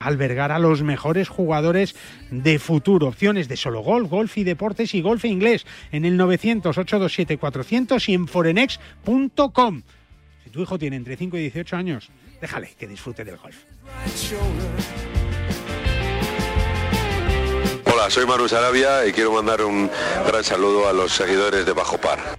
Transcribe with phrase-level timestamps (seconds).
[0.00, 1.94] albergar a los mejores jugadores
[2.30, 3.08] de futuro.
[3.08, 8.26] Opciones de solo golf, golf y deportes y golf inglés en el 900-827-400 y en
[8.26, 9.82] forenex.com.
[10.42, 12.08] Si tu hijo tiene entre 5 y 18 años,
[12.40, 13.58] déjale que disfrute del golf.
[17.84, 19.90] Hola, soy Manu Sarabia y quiero mandar un
[20.26, 22.38] gran saludo a los seguidores de Bajo Par.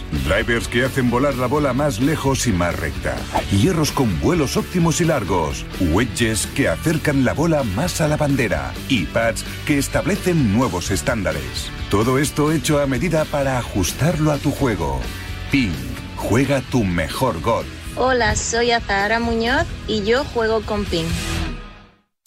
[0.11, 3.15] Drivers que hacen volar la bola más lejos y más recta.
[3.51, 5.65] Hierros con vuelos óptimos y largos.
[5.79, 8.73] Wedges que acercan la bola más a la bandera.
[8.89, 11.71] Y pads que establecen nuevos estándares.
[11.89, 14.99] Todo esto hecho a medida para ajustarlo a tu juego.
[15.49, 15.73] PIN.
[16.17, 17.67] Juega tu mejor golf.
[17.95, 21.05] Hola, soy Azahara Muñoz y yo juego con PIN.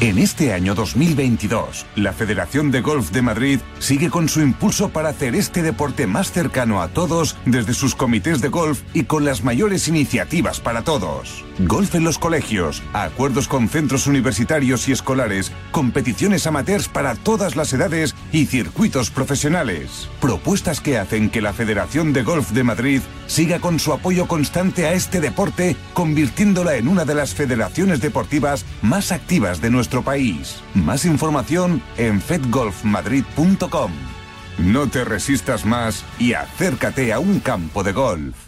[0.00, 5.08] En este año 2022, la Federación de Golf de Madrid sigue con su impulso para
[5.08, 9.42] hacer este deporte más cercano a todos desde sus comités de golf y con las
[9.42, 11.44] mayores iniciativas para todos.
[11.60, 17.72] Golf en los colegios, acuerdos con centros universitarios y escolares, competiciones amateurs para todas las
[17.72, 20.08] edades y circuitos profesionales.
[20.20, 24.86] Propuestas que hacen que la Federación de Golf de Madrid siga con su apoyo constante
[24.86, 30.62] a este deporte, convirtiéndola en una de las federaciones deportivas más activas de nuestro país.
[30.74, 33.92] Más información en fedgolfmadrid.com.
[34.58, 38.47] No te resistas más y acércate a un campo de golf.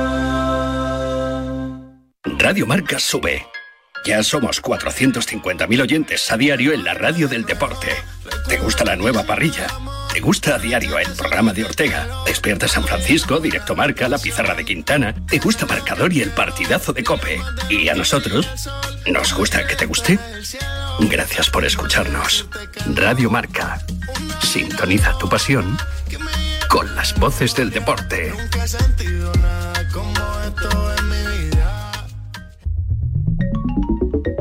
[2.41, 3.45] Radio Marca sube.
[4.03, 7.89] Ya somos 450.000 oyentes a diario en la radio del deporte.
[8.49, 9.67] ¿Te gusta la nueva parrilla?
[10.11, 12.07] ¿Te gusta a diario el programa de Ortega?
[12.25, 15.13] Despierta San Francisco, Directo Marca, La Pizarra de Quintana.
[15.27, 17.39] ¿Te gusta Marcador y el partidazo de Cope?
[17.69, 18.49] ¿Y a nosotros?
[19.05, 20.17] ¿Nos gusta que te guste?
[20.99, 22.47] Gracias por escucharnos.
[22.95, 23.85] Radio Marca.
[24.41, 25.77] Sintoniza tu pasión
[26.67, 28.33] con las voces del deporte.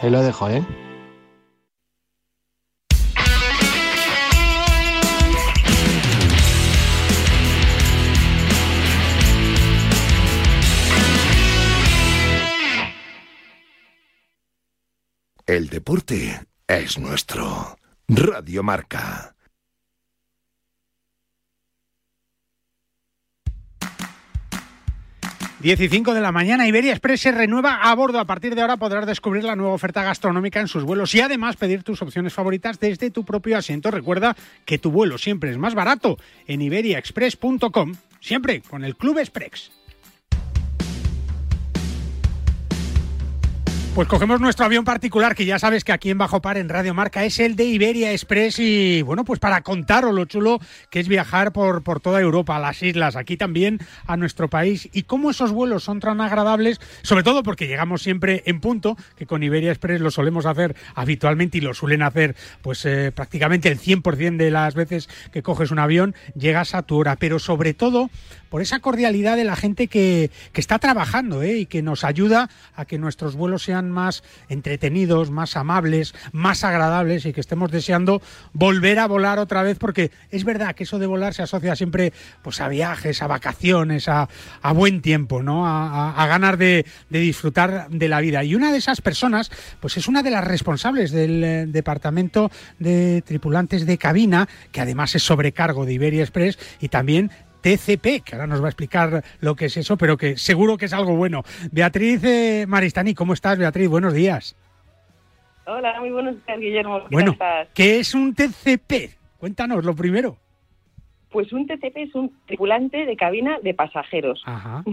[0.00, 0.64] ahí lo dejo, ¿eh?
[15.46, 17.76] El deporte es nuestro.
[18.08, 19.31] Radio Marca.
[25.62, 28.18] Diez y cinco de la mañana, Iberia Express se renueva a bordo.
[28.18, 31.54] A partir de ahora podrás descubrir la nueva oferta gastronómica en sus vuelos y además
[31.54, 33.92] pedir tus opciones favoritas desde tu propio asiento.
[33.92, 36.18] Recuerda que tu vuelo siempre es más barato
[36.48, 39.70] en iberiaexpress.com, siempre con el Club Express.
[43.94, 46.94] Pues cogemos nuestro avión particular, que ya sabes que aquí en Bajo Par, en Radio
[46.94, 48.58] Marca, es el de Iberia Express.
[48.58, 52.58] Y bueno, pues para contaros lo chulo que es viajar por, por toda Europa, a
[52.58, 54.88] las islas, aquí también a nuestro país.
[54.94, 59.26] Y cómo esos vuelos son tan agradables, sobre todo porque llegamos siempre en punto, que
[59.26, 63.78] con Iberia Express lo solemos hacer habitualmente y lo suelen hacer pues eh, prácticamente el
[63.78, 67.16] 100% de las veces que coges un avión, llegas a tu hora.
[67.16, 68.08] Pero sobre todo
[68.52, 71.60] por esa cordialidad de la gente que, que está trabajando ¿eh?
[71.60, 77.24] y que nos ayuda a que nuestros vuelos sean más entretenidos, más amables, más agradables
[77.24, 78.20] y que estemos deseando
[78.52, 82.12] volver a volar otra vez porque es verdad que eso de volar se asocia siempre
[82.42, 84.28] pues a viajes, a vacaciones, a,
[84.60, 85.66] a buen tiempo, ¿no?
[85.66, 88.44] A, a, a ganar de, de, disfrutar de la vida.
[88.44, 89.50] Y una de esas personas
[89.80, 95.14] pues es una de las responsables del eh, departamento de tripulantes de cabina que además
[95.14, 97.30] es sobrecargo de Iberia Express y también
[97.62, 100.86] TCP, que ahora nos va a explicar lo que es eso, pero que seguro que
[100.86, 101.42] es algo bueno.
[101.70, 103.88] Beatriz eh, Maristani, ¿cómo estás, Beatriz?
[103.88, 104.56] Buenos días.
[105.66, 107.00] Hola, muy buenos días, Guillermo.
[107.08, 107.68] ¿Qué bueno, estás?
[107.72, 109.16] ¿qué es un TCP?
[109.38, 110.36] Cuéntanos lo primero.
[111.30, 114.42] Pues un TCP es un tripulante de cabina de pasajeros.
[114.44, 114.82] Ajá.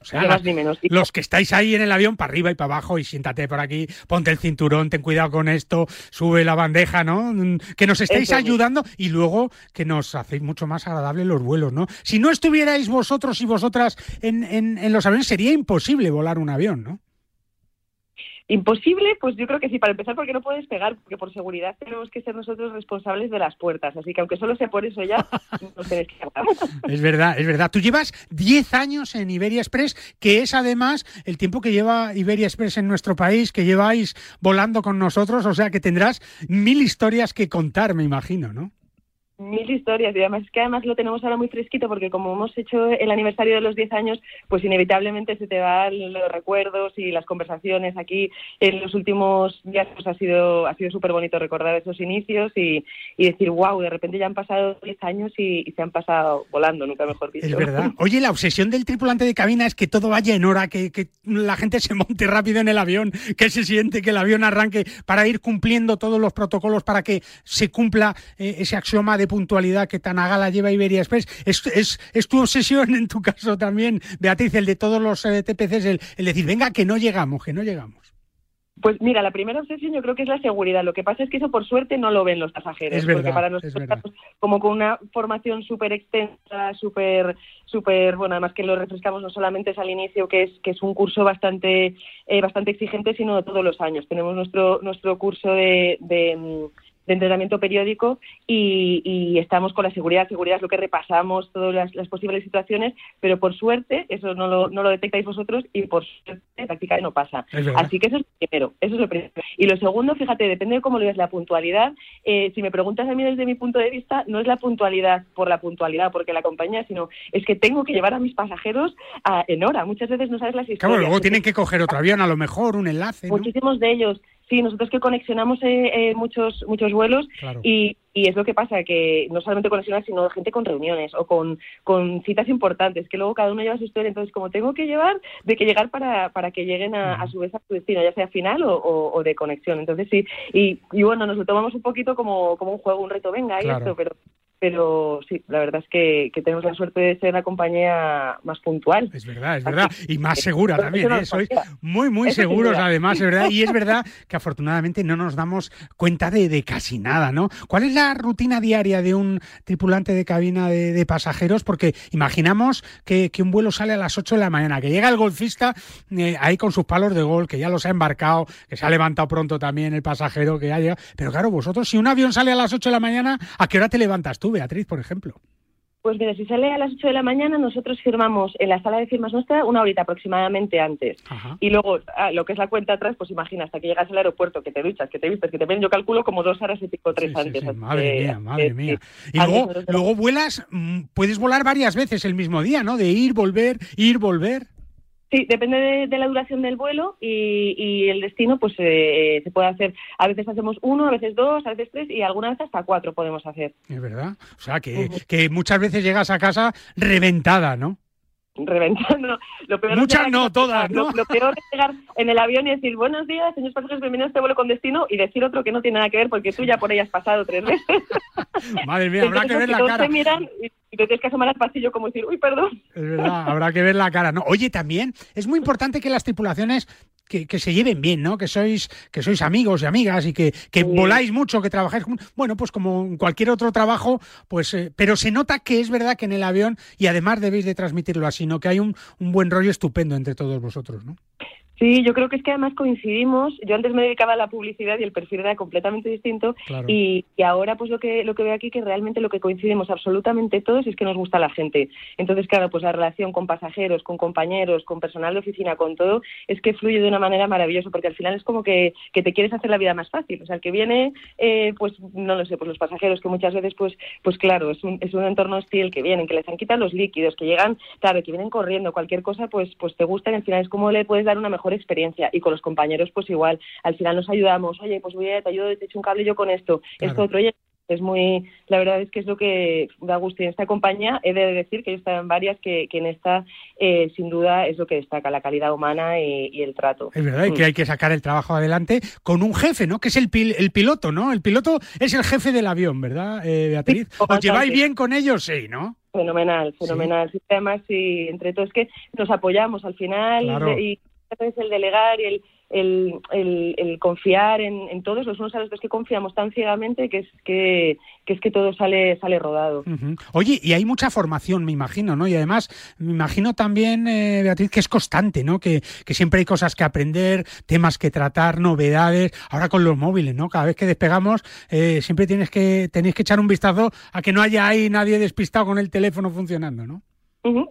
[0.00, 0.78] O sea, las, ni menos.
[0.82, 3.60] los que estáis ahí en el avión, para arriba y para abajo, y siéntate por
[3.60, 7.32] aquí, ponte el cinturón, ten cuidado con esto, sube la bandeja, ¿no?
[7.76, 11.72] Que nos estáis Eso ayudando y luego que nos hacéis mucho más agradables los vuelos,
[11.72, 11.86] ¿no?
[12.02, 16.50] Si no estuvierais vosotros y vosotras en, en, en los aviones, sería imposible volar un
[16.50, 17.00] avión, ¿no?
[18.48, 21.74] Imposible, pues yo creo que sí, para empezar porque no puedes pegar, porque por seguridad
[21.80, 25.02] tenemos que ser nosotros responsables de las puertas, así que aunque solo sea por eso
[25.02, 25.26] ya,
[25.76, 26.44] nos tenéis que hablar.
[26.88, 27.70] Es verdad, es verdad.
[27.72, 32.46] Tú llevas 10 años en Iberia Express, que es además el tiempo que lleva Iberia
[32.46, 37.34] Express en nuestro país, que lleváis volando con nosotros, o sea que tendrás mil historias
[37.34, 38.70] que contar, me imagino, ¿no?
[39.38, 42.56] Mil historias y además es que además lo tenemos ahora muy fresquito porque como hemos
[42.56, 44.18] hecho el aniversario de los 10 años,
[44.48, 48.30] pues inevitablemente se te van los recuerdos y las conversaciones aquí
[48.60, 52.84] en los últimos días pues ha sido ha sido súper bonito recordar esos inicios y,
[53.16, 56.46] y, decir wow, de repente ya han pasado 10 años y, y, se han pasado
[56.50, 57.46] volando, nunca mejor dicho.
[57.46, 57.92] Es verdad.
[57.98, 61.08] Oye, la obsesión del tripulante de cabina es que todo vaya en hora, que, que
[61.24, 64.84] la gente se monte rápido en el avión, que se siente que el avión arranque
[65.04, 69.88] para ir cumpliendo todos los protocolos para que se cumpla eh, ese axioma de puntualidad
[69.88, 71.26] que tan a gala lleva Iberia Express.
[71.44, 75.42] Es, es, es, tu obsesión en tu caso también, Beatriz, el de todos los eh,
[75.42, 78.06] TPCs, el, el decir, venga, que no llegamos, que no llegamos.
[78.80, 80.84] Pues mira, la primera obsesión yo creo que es la seguridad.
[80.84, 82.98] Lo que pasa es que eso por suerte no lo ven los pasajeros.
[82.98, 83.88] Es verdad, porque para nosotros,
[84.38, 89.70] como con una formación súper extensa, súper, súper, bueno, además que lo refrescamos no solamente
[89.70, 91.94] es al inicio, que es, que es un curso bastante,
[92.26, 94.06] eh, bastante exigente, sino todos los años.
[94.08, 96.68] Tenemos nuestro, nuestro curso de, de
[97.06, 100.28] de entrenamiento periódico y, y, estamos con la seguridad.
[100.28, 104.48] Seguridad es lo que repasamos, todas las, las posibles situaciones, pero por suerte eso no
[104.48, 107.46] lo, no lo detectáis vosotros y por suerte prácticamente no pasa.
[107.76, 109.32] Así que eso es lo primero, eso es lo primero.
[109.56, 111.92] Y lo segundo, fíjate, depende de cómo lo veas la puntualidad.
[112.24, 115.24] Eh, si me preguntas a mí desde mi punto de vista, no es la puntualidad
[115.34, 118.94] por la puntualidad, porque la compañía, sino es que tengo que llevar a mis pasajeros
[119.24, 119.84] a, en hora.
[119.84, 120.80] Muchas veces no sabes las historias.
[120.80, 123.28] Claro, luego tienen que coger otro avión, a lo mejor, un enlace.
[123.28, 123.36] ¿no?
[123.36, 127.60] Muchísimos de ellos Sí, nosotros que conexionamos eh, eh, muchos muchos vuelos claro.
[127.64, 131.26] y, y, es lo que pasa, que no solamente conexionar, sino gente con reuniones o
[131.26, 134.08] con, con citas importantes, que luego cada uno lleva su historia.
[134.08, 137.40] Entonces, como tengo que llevar, de que llegar para, para que lleguen a, a su
[137.40, 139.80] vez a su destino, ya sea final o, o, o, de conexión.
[139.80, 143.10] Entonces, sí, y, y bueno, nos lo tomamos un poquito como, como un juego, un
[143.10, 143.78] reto, venga, claro.
[143.78, 144.16] y esto, pero
[144.58, 148.58] pero sí, la verdad es que, que, tenemos la suerte de ser la compañía más
[148.60, 149.10] puntual.
[149.12, 149.90] Es verdad, es verdad.
[150.08, 151.26] Y más segura también, ¿eh?
[151.26, 151.48] Sois
[151.82, 153.50] muy, muy seguros además, es verdad.
[153.50, 157.50] Y es verdad que afortunadamente no nos damos cuenta de, de, casi nada, ¿no?
[157.68, 161.62] ¿Cuál es la rutina diaria de un tripulante de cabina de, de pasajeros?
[161.62, 165.08] Porque imaginamos que, que, un vuelo sale a las 8 de la mañana, que llega
[165.08, 165.74] el golfista
[166.10, 168.90] eh, ahí con sus palos de gol, que ya los ha embarcado, que se ha
[168.90, 170.96] levantado pronto también el pasajero, que ya llega.
[171.14, 173.76] Pero claro, vosotros, si un avión sale a las 8 de la mañana, ¿a qué
[173.78, 174.45] hora te levantas tú?
[174.50, 175.34] Beatriz, por ejemplo?
[176.06, 178.98] Pues mira, si sale a las 8 de la mañana, nosotros firmamos en la sala
[178.98, 181.16] de firmas nuestra una horita aproximadamente antes.
[181.28, 181.56] Ajá.
[181.58, 184.18] Y luego, ah, lo que es la cuenta atrás, pues imagina, hasta que llegas al
[184.18, 186.80] aeropuerto, que te duchas, que te vistes, que te ven, yo calculo como dos horas
[186.80, 187.60] y pico, tres sí, antes.
[187.60, 187.76] Sí, sí.
[187.76, 189.00] Madre mía, madre mía.
[189.32, 192.96] Y luego, luego vuelas, mm, puedes volar varias veces el mismo día, ¿no?
[192.96, 194.68] De ir, volver, ir, volver.
[195.30, 199.50] Sí, depende de, de, la duración del vuelo y, y el destino, pues eh, se
[199.50, 199.94] puede hacer.
[200.18, 203.12] A veces hacemos uno, a veces dos, a veces tres y alguna vez hasta cuatro
[203.12, 203.74] podemos hacer.
[203.88, 204.34] Es verdad.
[204.56, 205.26] O sea, que, uh -huh.
[205.26, 207.98] que muchas veces llegas a casa reventada, ¿no?
[208.64, 209.38] Reventando.
[209.66, 211.10] Lo peor Muchas no, todas, ¿no?
[211.10, 214.28] Lo, lo, peor es llegar en el avión y decir, buenos días, señores pasajeros, bienvenidos
[214.28, 216.52] a este vuelo con destino y decir otro que no tiene nada que ver porque
[216.52, 218.02] tú ya por ahí has pasado tres veces.
[218.86, 220.04] Madre mía, habrá que ver la cara.
[220.04, 222.82] Te miran y, y te tienes que asomar al pasillo como decir, uy, perdón.
[222.94, 224.32] Es verdad, habrá que ver la cara.
[224.32, 226.88] No, oye, también es muy importante que las tripulaciones
[227.28, 228.38] que, que, se lleven bien, ¿no?
[228.38, 230.86] Que sois, que sois amigos y amigas y que, que sí.
[230.86, 232.04] voláis mucho, que trabajáis.
[232.34, 236.16] Bueno, pues como en cualquier otro trabajo, pues, eh, pero se nota que es verdad
[236.16, 238.60] que en el avión, y además debéis de transmitirlo así, ¿no?
[238.60, 241.16] Que hay un, un buen rollo estupendo entre todos vosotros, ¿no?
[241.78, 243.54] Sí, yo creo que es que además coincidimos.
[243.66, 246.54] Yo antes me dedicaba a la publicidad y el perfil era completamente distinto.
[246.66, 246.86] Claro.
[246.88, 249.90] Y, y, ahora, pues lo que lo que veo aquí que realmente lo que coincidimos
[249.90, 251.88] absolutamente todos es que nos gusta la gente.
[252.16, 256.22] Entonces, claro, pues la relación con pasajeros, con compañeros, con personal de oficina, con todo,
[256.48, 259.32] es que fluye de una manera maravillosa, porque al final es como que, que te
[259.32, 260.42] quieres hacer la vida más fácil.
[260.42, 263.52] O sea, el que viene, eh, pues no lo sé, pues los pasajeros que muchas
[263.52, 263.92] veces, pues,
[264.22, 266.94] pues claro, es un, es un entorno hostil que vienen, que les han quitado los
[266.94, 270.42] líquidos, que llegan, claro, que vienen corriendo, cualquier cosa, pues, pues te gusta y al
[270.42, 272.30] final es como le puedes dar una mejor experiencia.
[272.32, 275.50] Y con los compañeros pues igual al final nos ayudamos oye pues voy a te
[275.50, 277.12] ayudo te echo un cable yo con esto claro.
[277.12, 277.54] esto otro oye
[277.88, 281.20] es muy la verdad es que es lo que da gusto y en esta compañía
[281.22, 283.44] he de decir que yo he estado en varias que, que en esta
[283.78, 287.10] eh, sin duda es lo que destaca la calidad humana y, y el trato.
[287.14, 287.54] Es verdad mm.
[287.54, 290.54] que hay que sacar el trabajo adelante con un jefe no que es el, pil,
[290.58, 294.08] el piloto no el piloto es el jefe del avión verdad eh, Beatriz.
[294.10, 297.30] sí, os lleváis bien con ellos sí no fenomenal fenomenal.
[297.30, 297.38] Sí.
[297.48, 300.78] además y entre todos que nos apoyamos al final claro.
[300.78, 300.98] y
[301.30, 305.58] es el delegar y el, el, el, el confiar en, en, todos los unos a
[305.58, 309.84] los otros que confiamos tan ciegamente que es que, es que todo sale sale rodado.
[310.32, 312.26] Oye, y hay mucha formación, me imagino, ¿no?
[312.26, 312.68] Y además,
[312.98, 315.60] me imagino también, eh, Beatriz, que es constante, ¿no?
[315.60, 319.32] Que, que siempre hay cosas que aprender, temas que tratar, novedades.
[319.50, 320.48] Ahora con los móviles, ¿no?
[320.48, 324.32] Cada vez que despegamos, eh, siempre tienes que, tenéis que echar un vistazo a que
[324.32, 327.02] no haya ahí nadie despistado con el teléfono funcionando, ¿no?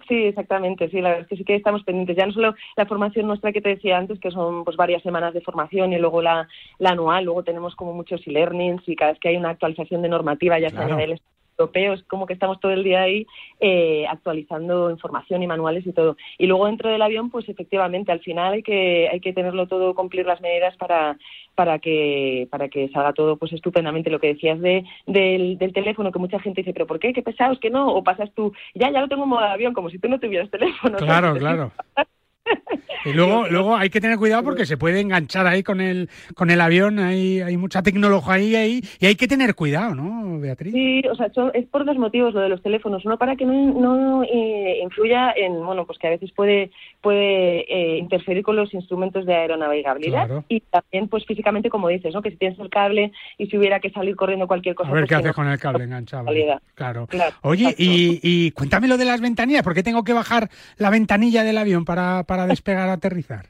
[0.07, 2.15] Sí, exactamente, sí, la verdad es que sí que estamos pendientes.
[2.15, 5.33] Ya no solo la formación nuestra que te decía antes, que son pues varias semanas
[5.33, 6.47] de formación y luego la,
[6.79, 10.09] la anual, luego tenemos como muchos e-learnings y cada vez que hay una actualización de
[10.09, 10.93] normativa, ya claro.
[10.93, 13.25] a nivel europeo, es como que estamos todo el día ahí
[13.59, 16.17] eh, actualizando información y manuales y todo.
[16.37, 19.95] Y luego dentro del avión, pues efectivamente, al final hay que, hay que tenerlo todo,
[19.95, 21.17] cumplir las medidas para,
[21.55, 24.09] para que para que salga todo pues estupendamente.
[24.09, 27.21] Lo que decías de del, del teléfono que mucha gente dice pero por qué qué
[27.21, 29.99] pesados que no o pasas tú ya ya lo tengo en modo avión como si
[29.99, 30.97] tú no tuvieras teléfono.
[30.97, 31.39] Claro ¿sabes?
[31.41, 31.71] claro
[33.05, 36.49] y luego, luego hay que tener cuidado porque se puede enganchar ahí con el con
[36.49, 40.73] el avión, hay, hay mucha tecnología ahí, ahí y hay que tener cuidado, ¿no, Beatriz?
[40.73, 43.05] Sí, o sea, es por dos motivos lo de los teléfonos.
[43.05, 46.71] Uno, para que no, no eh, influya en, bueno, pues que a veces puede
[47.01, 50.45] puede eh, interferir con los instrumentos de aeronavegabilidad claro.
[50.49, 52.21] y también, pues físicamente, como dices, ¿no?
[52.21, 54.89] Que si tienes el cable y si hubiera que salir corriendo cualquier cosa.
[54.89, 56.25] A ver pues qué haces no, con el cable enganchado.
[56.73, 57.07] Claro.
[57.07, 57.35] claro.
[57.41, 61.43] Oye, y, y cuéntame lo de las ventanillas, ¿por qué tengo que bajar la ventanilla
[61.43, 63.47] del avión para, para despegar, aterrizar?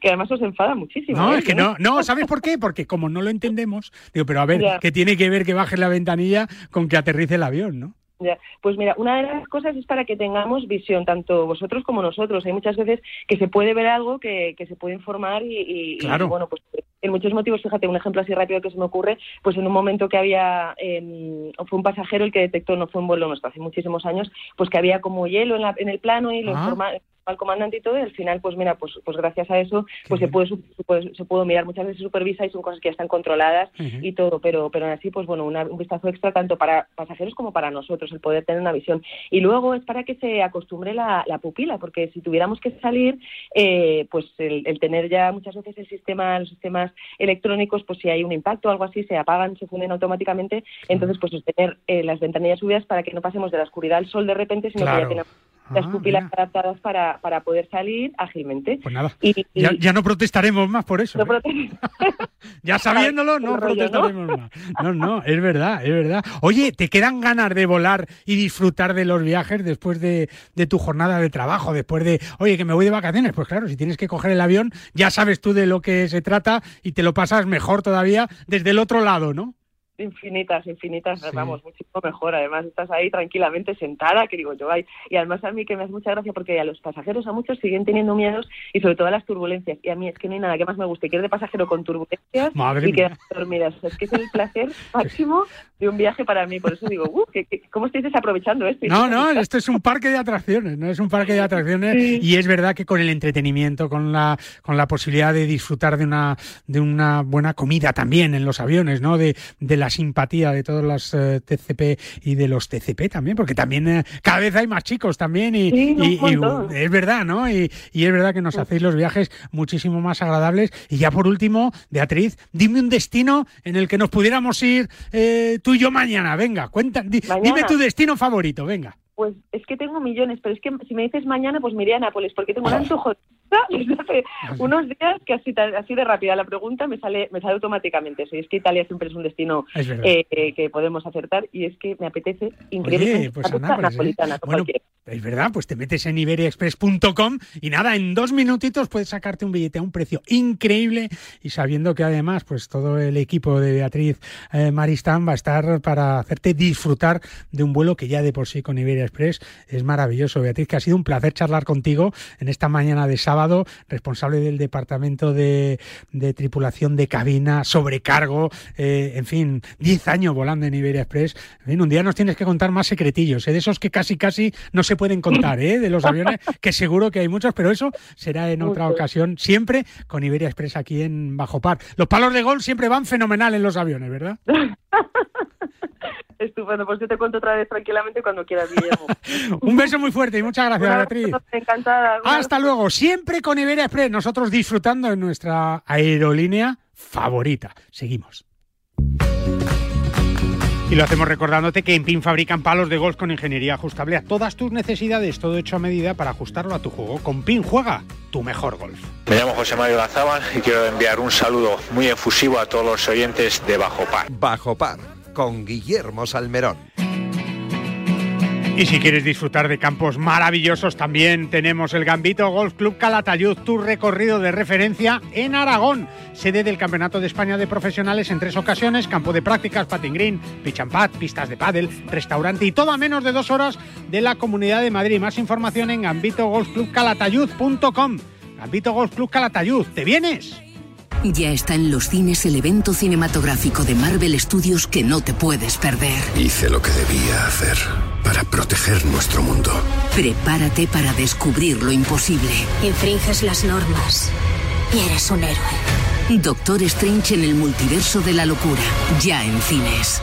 [0.00, 1.16] que además os enfada muchísimo.
[1.16, 1.38] No, ¿eh?
[1.38, 2.58] es que no, no, ¿sabes por qué?
[2.58, 5.76] Porque como no lo entendemos, digo, pero a ver, ¿qué tiene que ver que baje
[5.76, 7.94] la ventanilla con que aterrice el avión, no?
[8.20, 8.38] Ya.
[8.62, 12.46] Pues mira, una de las cosas es para que tengamos visión, tanto vosotros como nosotros.
[12.46, 15.98] Hay muchas veces que se puede ver algo, que, que se puede informar y, y,
[15.98, 16.26] claro.
[16.26, 16.62] y, bueno, pues
[17.02, 19.72] en muchos motivos, fíjate, un ejemplo así rápido que se me ocurre, pues en un
[19.72, 23.50] momento que había, eh, fue un pasajero el que detectó, no fue un vuelo nuestro,
[23.50, 26.56] hace muchísimos años, pues que había como hielo en, la, en el plano y lo
[26.56, 26.60] ah.
[26.60, 26.92] informa,
[27.26, 30.20] al comandante y todo, y al final, pues mira, pues, pues gracias a eso, pues
[30.20, 32.92] se puede, se puede, se puede mirar, muchas veces supervisa y son cosas que ya
[32.92, 33.98] están controladas uh -huh.
[34.02, 37.52] y todo, pero, pero así, pues bueno, una, un vistazo extra tanto para pasajeros como
[37.52, 39.02] para nosotros, el poder tener una visión.
[39.30, 43.18] Y luego es para que se acostumbre la, la pupila, porque si tuviéramos que salir,
[43.54, 48.08] eh, pues el, el, tener ya muchas veces el sistema, los sistemas electrónicos, pues si
[48.08, 50.64] hay un impacto o algo así, se apagan, se funden automáticamente.
[50.88, 53.98] Entonces, pues es tener eh, las ventanillas subidas para que no pasemos de la oscuridad
[53.98, 56.34] al sol de repente, sino que ya tenemos las Ah, pupilas mira.
[56.36, 58.78] adaptadas para, para poder salir ágilmente.
[58.82, 61.18] Pues nada, Y- ya, ya no protestaremos más por eso.
[61.24, 61.40] no ¿eh?
[62.62, 64.50] Ya sabiéndolo, no rollo, protestaremos más.
[64.82, 66.24] No, no, es verdad, es verdad.
[66.42, 70.78] Oye, ¿te quedan ganas de volar y disfrutar de los viajes después de, de tu
[70.78, 71.72] jornada de trabajo?
[71.72, 73.32] Después de, oye, que me voy de vacaciones.
[73.32, 76.20] Pues claro, si tienes que coger el avión, ya sabes tú de lo que se
[76.22, 79.54] trata y te lo pasas mejor todavía desde el otro lado, ¿no?
[79.98, 82.34] Infinitas, infinitas, vamos, muchísimo mejor.
[82.34, 84.84] Además, estás ahí tranquilamente sentada, que digo yo, ay.
[85.10, 87.58] Y además a mí que me hace mucha gracia porque a los pasajeros, a muchos,
[87.58, 89.78] siguen teniendo miedos y sobre todo a las turbulencias.
[89.82, 91.28] Y a mí es que no hay nada que más me guste que ir de
[91.28, 93.74] pasajero con turbulencias Madre y quedar dormidas.
[93.82, 95.44] Es que es el placer máximo
[95.78, 96.60] de un viaje para mí.
[96.60, 98.86] Por eso digo, uh, que, que- ¿cómo estáis desaprovechando esto?
[98.86, 102.36] No, no, esto es un parque de atracciones, no es un parque de atracciones y
[102.36, 106.36] es verdad que con el entretenimiento, con la con la posibilidad de disfrutar de una
[106.66, 109.18] de una buena comida también en los aviones, ¿no?
[109.18, 113.54] De, de la simpatía de todos los eh, TCP y de los TCP también, porque
[113.54, 116.74] también eh, cada vez hay más chicos también y, Sí, un y- y, montón.
[116.76, 117.48] es verdad, ¿no?
[117.50, 120.70] Y, y es verdad que nos hacéis los viajes muchísimo más agradables.
[120.88, 125.58] Y ya por último, Beatriz, dime un destino en el que nos pudiéramos ir eh,
[125.62, 126.36] tú y yo mañana.
[126.36, 128.96] Venga, cuenta, di- dime tu destino favorito, venga.
[129.14, 131.94] Pues es que tengo millones, pero es que si me dices mañana, pues me iré
[131.94, 133.12] a Nápoles, porque tengo un antojo
[133.68, 134.24] desde hace
[134.58, 138.26] unos días que así, de rápida la pregunta me sale me sale automáticamente.
[138.26, 141.64] Sí, es que Italia siempre es un destino Es eh, eh, que podemos acertar y
[141.64, 143.82] es que me apetece increíblemente Oye, pues Nápoles, ¿eh?
[143.82, 144.38] napolitana.
[144.44, 144.64] Bueno,
[145.06, 149.52] es verdad, pues te metes en iberiaexpress.com y nada, en dos minutitos puedes sacarte un
[149.52, 151.10] billete a un precio increíble
[151.42, 154.18] y sabiendo que además pues todo el equipo de Beatriz
[154.52, 157.20] eh, Maristán va a estar para hacerte disfrutar
[157.52, 160.40] de un vuelo que ya de por sí con Iberia Express es maravilloso.
[160.40, 163.43] Beatriz, que ha sido un placer charlar contigo en esta mañana de sábado,
[163.88, 165.78] responsable del departamento de,
[166.12, 171.36] de tripulación de cabina, sobrecargo, eh, en fin, 10 años volando en Iberia Express.
[171.60, 173.52] En fin, un día nos tienes que contar más secretillos, ¿eh?
[173.52, 175.78] de esos que casi casi no se pueden contar, ¿eh?
[175.78, 179.84] de los aviones, que seguro que hay muchos, pero eso será en otra ocasión, siempre
[180.06, 181.78] con Iberia Express aquí en Bajo Par.
[181.96, 184.38] Los palos de gol siempre van fenomenal en los aviones, ¿verdad?
[186.38, 189.06] Estupendo, pues yo te cuento otra vez tranquilamente cuando quieras, Guillermo.
[189.62, 191.34] Un beso muy fuerte y muchas gracias, Beatriz.
[191.52, 192.20] Encantada.
[192.24, 197.74] Hasta luego, siempre con Iberia Express, nosotros disfrutando de nuestra aerolínea favorita.
[197.90, 198.44] Seguimos.
[200.90, 204.22] Y lo hacemos recordándote que en PIN fabrican palos de golf con ingeniería ajustable a
[204.22, 207.18] todas tus necesidades, todo hecho a medida para ajustarlo a tu juego.
[207.18, 209.00] Con PIN juega tu mejor golf.
[209.26, 213.08] Me llamo José Mario Lazábal y quiero enviar un saludo muy efusivo a todos los
[213.08, 214.26] oyentes de Bajo Par.
[214.30, 214.98] Bajo Par,
[215.32, 216.76] con Guillermo Salmerón.
[218.76, 223.78] Y si quieres disfrutar de campos maravillosos, también tenemos el Gambito Golf Club Calatayud, tu
[223.78, 229.06] recorrido de referencia en Aragón, sede del Campeonato de España de Profesionales en tres ocasiones,
[229.06, 232.96] campo de prácticas, patin green, pitch and pad, pistas de pádel, restaurante y todo a
[232.96, 233.78] menos de dos horas
[234.10, 235.20] de la Comunidad de Madrid.
[235.20, 238.18] Más información en gambitogolfclubcalatayud.com.
[238.58, 240.63] Gambito Golf Club Calatayud, ¿te vienes?
[241.22, 245.76] Ya está en los cines el evento cinematográfico de Marvel Studios que no te puedes
[245.76, 246.22] perder.
[246.36, 247.78] Hice lo que debía hacer
[248.22, 249.72] para proteger nuestro mundo.
[250.14, 252.50] Prepárate para descubrir lo imposible.
[252.82, 254.30] Infringes las normas
[254.92, 256.38] y eres un héroe.
[256.42, 258.82] Doctor Strange en el multiverso de la locura.
[259.20, 260.22] Ya en cines.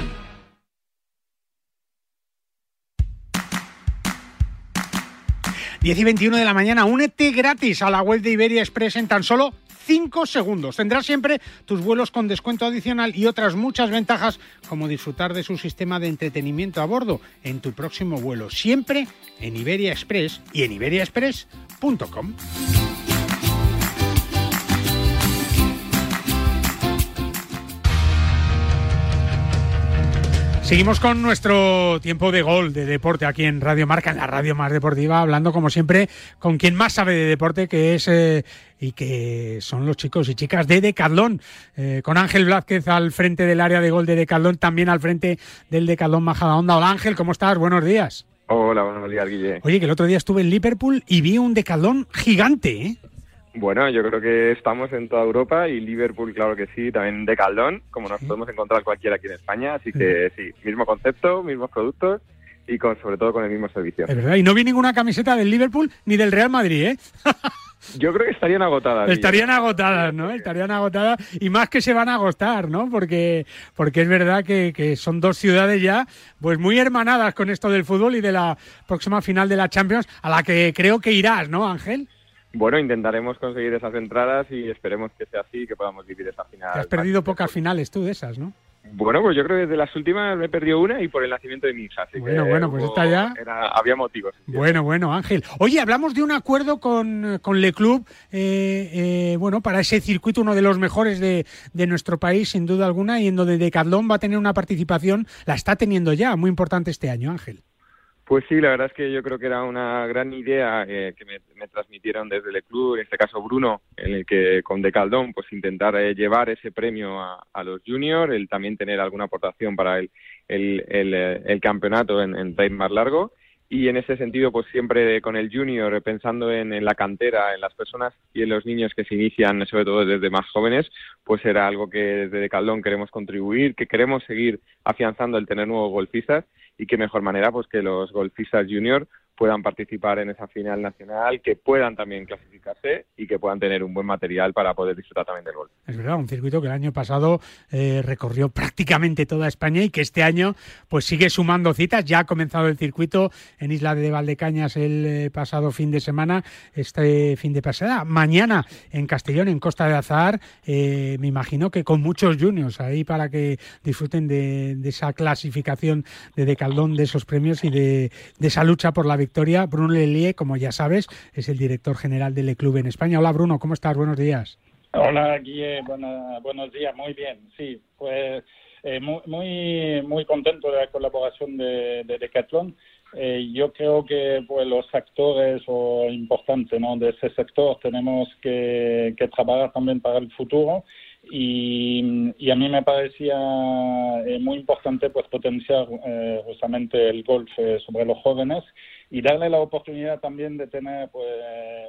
[5.81, 9.07] 10 y 21 de la mañana, únete gratis a la web de Iberia Express en
[9.07, 9.51] tan solo
[9.87, 10.75] 5 segundos.
[10.75, 14.39] Tendrás siempre tus vuelos con descuento adicional y otras muchas ventajas
[14.69, 19.07] como disfrutar de su sistema de entretenimiento a bordo en tu próximo vuelo, siempre
[19.39, 22.35] en Iberia Express y en iberiaexpress.com.
[30.71, 34.55] Seguimos con nuestro tiempo de gol de deporte aquí en Radio Marca, en la radio
[34.55, 36.07] más deportiva, hablando como siempre
[36.39, 38.45] con quien más sabe de deporte, que es eh,
[38.79, 41.41] y que son los chicos y chicas de Decathlon,
[41.75, 45.37] eh, con Ángel Blázquez al frente del área de gol de Decathlon, también al frente
[45.69, 46.77] del Decathlon Majadahonda.
[46.77, 47.57] Hola Ángel, ¿cómo estás?
[47.57, 48.25] Buenos días.
[48.47, 49.59] Hola, buenos días, Guille.
[49.63, 52.97] Oye, que el otro día estuve en Liverpool y vi un Decathlon gigante, ¿eh?
[53.53, 57.35] Bueno, yo creo que estamos en toda Europa y Liverpool, claro que sí, también de
[57.35, 59.75] Caldón, como nos podemos encontrar cualquiera aquí en España.
[59.75, 62.21] Así que sí, mismo concepto, mismos productos
[62.67, 64.05] y con sobre todo con el mismo servicio.
[64.07, 66.97] Es verdad, y no vi ninguna camiseta del Liverpool ni del Real Madrid, ¿eh?
[67.97, 69.09] Yo creo que estarían agotadas.
[69.09, 70.29] Estarían agotadas, ¿no?
[70.29, 72.89] Estarían agotadas y más que se van a agotar, ¿no?
[72.89, 76.05] Porque, porque es verdad que, que, son dos ciudades ya
[76.39, 78.55] pues muy hermanadas con esto del fútbol y de la
[78.87, 82.07] próxima final de la Champions a la que creo que irás, ¿no, Ángel?
[82.53, 86.43] Bueno, intentaremos conseguir esas entradas y esperemos que sea así y que podamos vivir esa
[86.45, 86.73] final.
[86.73, 88.53] Te has perdido pocas finales tú de esas, ¿no?
[88.93, 91.29] Bueno, pues yo creo que de las últimas me he perdido una y por el
[91.29, 92.03] nacimiento de mi hija.
[92.03, 93.33] Así bueno, que bueno, pues está ya.
[93.73, 94.33] había motivos.
[94.47, 95.43] Bueno, bueno, Ángel.
[95.59, 100.41] Oye, hablamos de un acuerdo con, con Le Club, eh, eh, bueno, para ese circuito,
[100.41, 104.09] uno de los mejores de, de, nuestro país, sin duda alguna, y en donde Decathlon
[104.09, 107.61] va a tener una participación, la está teniendo ya, muy importante este año, Ángel.
[108.31, 111.25] Pues sí, la verdad es que yo creo que era una gran idea eh, que
[111.25, 115.33] me, me, transmitieron desde el club, en este caso Bruno, en el que con Decaldón
[115.33, 119.99] pues intentar eh, llevar ese premio a, los juniors, el también tener alguna aportación para
[119.99, 120.11] el,
[120.47, 123.33] el, el, el campeonato en, time más largo.
[123.67, 127.59] Y en ese sentido pues siempre con el junior pensando en, en, la cantera, en
[127.59, 130.89] las personas y en los niños que se inician sobre todo desde más jóvenes,
[131.25, 135.91] pues era algo que desde Decaldón queremos contribuir, que queremos seguir afianzando el tener nuevos
[135.91, 136.45] golfistas
[136.77, 139.07] y qué mejor manera pues que los golfistas junior
[139.41, 143.91] puedan participar en esa final nacional, que puedan también clasificarse y que puedan tener un
[143.91, 145.71] buen material para poder disfrutar también del golf.
[145.87, 150.01] Es verdad, un circuito que el año pasado eh, recorrió prácticamente toda España y que
[150.01, 150.53] este año
[150.89, 152.05] pues sigue sumando citas.
[152.05, 156.43] Ya ha comenzado el circuito en Isla de Valdecañas el eh, pasado fin de semana,
[156.75, 158.05] este fin de pasada.
[158.05, 163.03] Mañana en Castellón, en Costa de Azahar, eh, me imagino que con muchos juniors ahí
[163.03, 168.47] para que disfruten de, de esa clasificación de Decaldón, de esos premios y de, de
[168.47, 169.65] esa lucha por la victoria victoria.
[169.65, 173.17] Bruno Lelie, como ya sabes, es el director general del club en España.
[173.17, 173.95] Hola Bruno, ¿cómo estás?
[173.95, 174.59] Buenos días.
[174.93, 177.39] Hola Guille, buena, buenos días, muy bien.
[177.55, 178.43] Sí, pues
[178.83, 182.75] eh, muy, muy, muy contento de la colaboración de, de Decathlon.
[183.13, 186.97] Eh, yo creo que pues los actores o importantes ¿no?
[186.97, 190.83] de ese sector tenemos que trabajar también para el futuro
[191.23, 193.35] Y, y a mí me parecía
[194.25, 198.63] eh, muy importante pues potenciar eh, justamente el golf eh, sobre los jóvenes
[199.11, 201.27] y darle la oportunidad también de tener pues,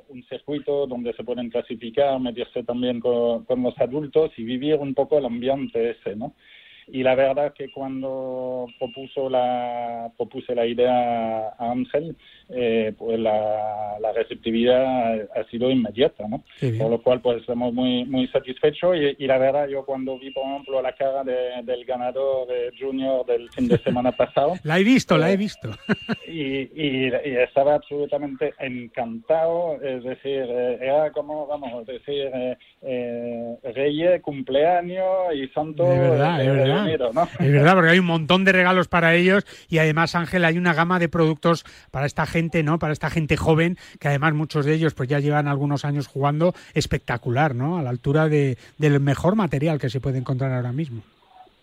[0.08, 4.92] un circuito donde se pueden clasificar, medirse también con, con los adultos y vivir un
[4.92, 6.34] poco el ambiente ese, ¿no?
[6.88, 12.16] Y la verdad que cuando propuso la propuse la idea a Ángel
[12.48, 16.44] eh, pues la, la, receptividad ha sido inmediata ¿no?
[16.78, 20.30] por lo cual pues estamos muy muy satisfechos y, y, la verdad yo cuando vi
[20.30, 24.78] por ejemplo la cara de, del ganador de junior del fin de semana pasado la
[24.78, 25.70] he visto eh, la he visto
[26.26, 32.30] y, y, y, estaba absolutamente encantado es decir eh, era como vamos a decir
[32.82, 36.71] eh, Reyes cumpleaños y santo de verdad, de verdad.
[36.72, 37.28] ¿No?
[37.38, 40.74] Es verdad, porque hay un montón de regalos para ellos y además, Ángel, hay una
[40.74, 42.78] gama de productos para esta gente, ¿no?
[42.78, 46.54] Para esta gente joven, que además muchos de ellos pues ya llevan algunos años jugando
[46.74, 47.78] espectacular, ¿no?
[47.78, 51.02] A la altura de, del mejor material que se puede encontrar ahora mismo.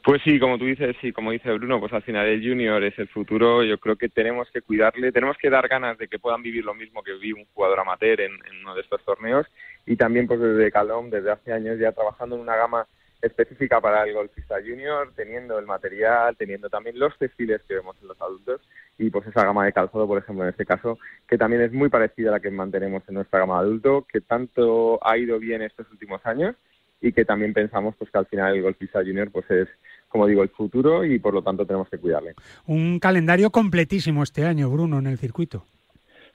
[0.04, 2.98] Pues sí, como tú dices, sí, como dice Bruno, pues al final el junior es
[2.98, 3.63] el futuro.
[3.63, 6.74] Yo creo que tenemos que cuidarle, tenemos que dar ganas de que puedan vivir lo
[6.74, 9.45] mismo que vive un jugador amateur en, en uno de estos torneos.
[9.86, 12.88] Y también, pues desde Calom, desde hace años ya trabajando en una gama
[13.21, 18.08] específica para el golfista junior, teniendo el material, teniendo también los textiles que vemos en
[18.08, 18.62] los adultos
[18.97, 21.89] y pues esa gama de calzado, por ejemplo, en este caso, que también es muy
[21.89, 25.62] parecida a la que mantenemos en nuestra gama de adulto, que tanto ha ido bien
[25.62, 26.55] estos últimos años
[27.01, 29.69] y que también pensamos pues que al final el golfista junior pues es
[30.10, 32.34] como digo, el futuro y por lo tanto tenemos que cuidarle.
[32.65, 35.65] Un calendario completísimo este año, Bruno, en el circuito.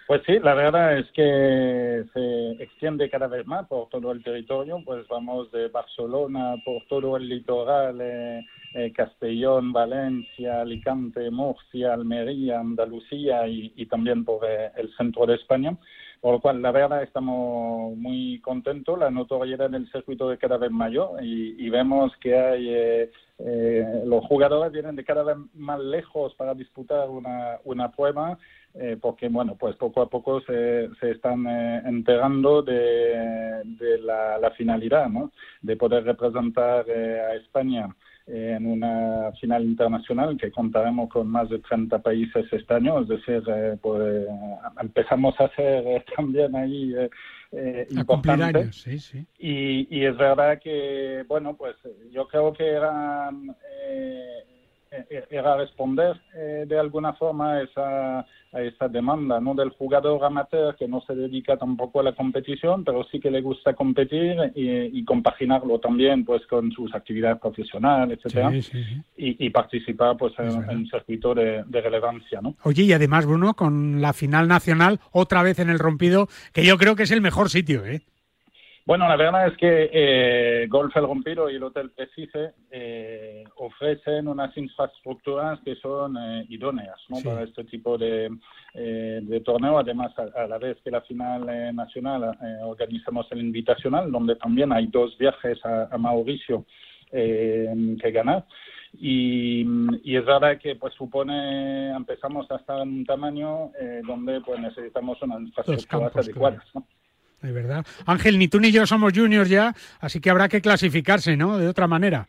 [0.06, 4.82] Pues sí, la verdad es que se extiende cada vez más por todo el territorio,
[4.84, 12.60] pues vamos de Barcelona por todo el litoral, eh, eh, Castellón, Valencia, Alicante, Murcia, Almería,
[12.60, 15.74] Andalucía y, también por eh, el centro de España.
[16.24, 18.98] Por lo cual, la verdad, estamos muy contentos.
[18.98, 24.24] La notoriedad del circuito es cada vez mayor y, vemos que hay eh, eh, los
[24.24, 28.38] jugadores vienen de cada vez más lejos para disputar una, una prueba
[28.74, 34.38] eh, porque bueno pues poco a poco se, se están eh, enterando de, de la,
[34.38, 35.32] la, finalidad ¿no?
[35.62, 37.88] de poder representar eh, a España
[38.26, 43.42] en una final internacional que contaremos con más de 30 países este año, es decir,
[43.46, 44.26] eh, pues,
[44.80, 46.94] empezamos a ser también ahí
[47.52, 48.58] eh, importante.
[48.60, 49.26] Años, sí, sí.
[49.38, 51.76] Y, y, es verdad que, bueno, pues
[52.10, 53.30] yo creo que era,
[53.86, 54.53] eh,
[55.30, 59.54] era responder eh, de alguna forma a esa, a esa demanda ¿no?
[59.54, 63.40] del jugador amateur que no se dedica tampoco a la competición, pero sí que le
[63.40, 69.02] gusta competir y, y compaginarlo también pues con sus actividades profesionales, etcétera, Sí, sí, sí.
[69.16, 72.40] Y, y, participar pues en, en, un circuito de, de, relevancia.
[72.40, 72.54] ¿no?
[72.62, 76.76] Oye, y además, Bruno, con la final nacional, otra vez en el rompido, que yo
[76.78, 78.02] creo que es el mejor sitio, ¿eh?
[78.86, 84.28] Bueno, la verdad es que eh, Golf El Rompido y el Hotel Precise eh, ofrecen
[84.28, 87.16] unas infraestructuras que son eh, idóneas ¿no?
[87.16, 87.24] sí.
[87.24, 88.30] para este tipo de,
[88.74, 89.78] eh, de torneo.
[89.78, 94.70] Además, a, a, la vez que la final eh, nacional organizamos el invitacional, donde también
[94.70, 96.66] hay dos viajes a, a Mauricio
[97.10, 98.44] que ganar.
[98.94, 99.64] Y,
[100.02, 103.70] y, es verdad que pues supone empezamos a estar en un tamaño
[104.04, 106.64] donde pues necesitamos unas infraestructuras adecuadas.
[106.74, 106.84] ¿no?
[107.44, 107.84] De verdad.
[108.06, 111.58] Ángel, ni tú ni yo somos juniors ya, así que habrá que clasificarse, ¿no?
[111.58, 112.26] De otra manera.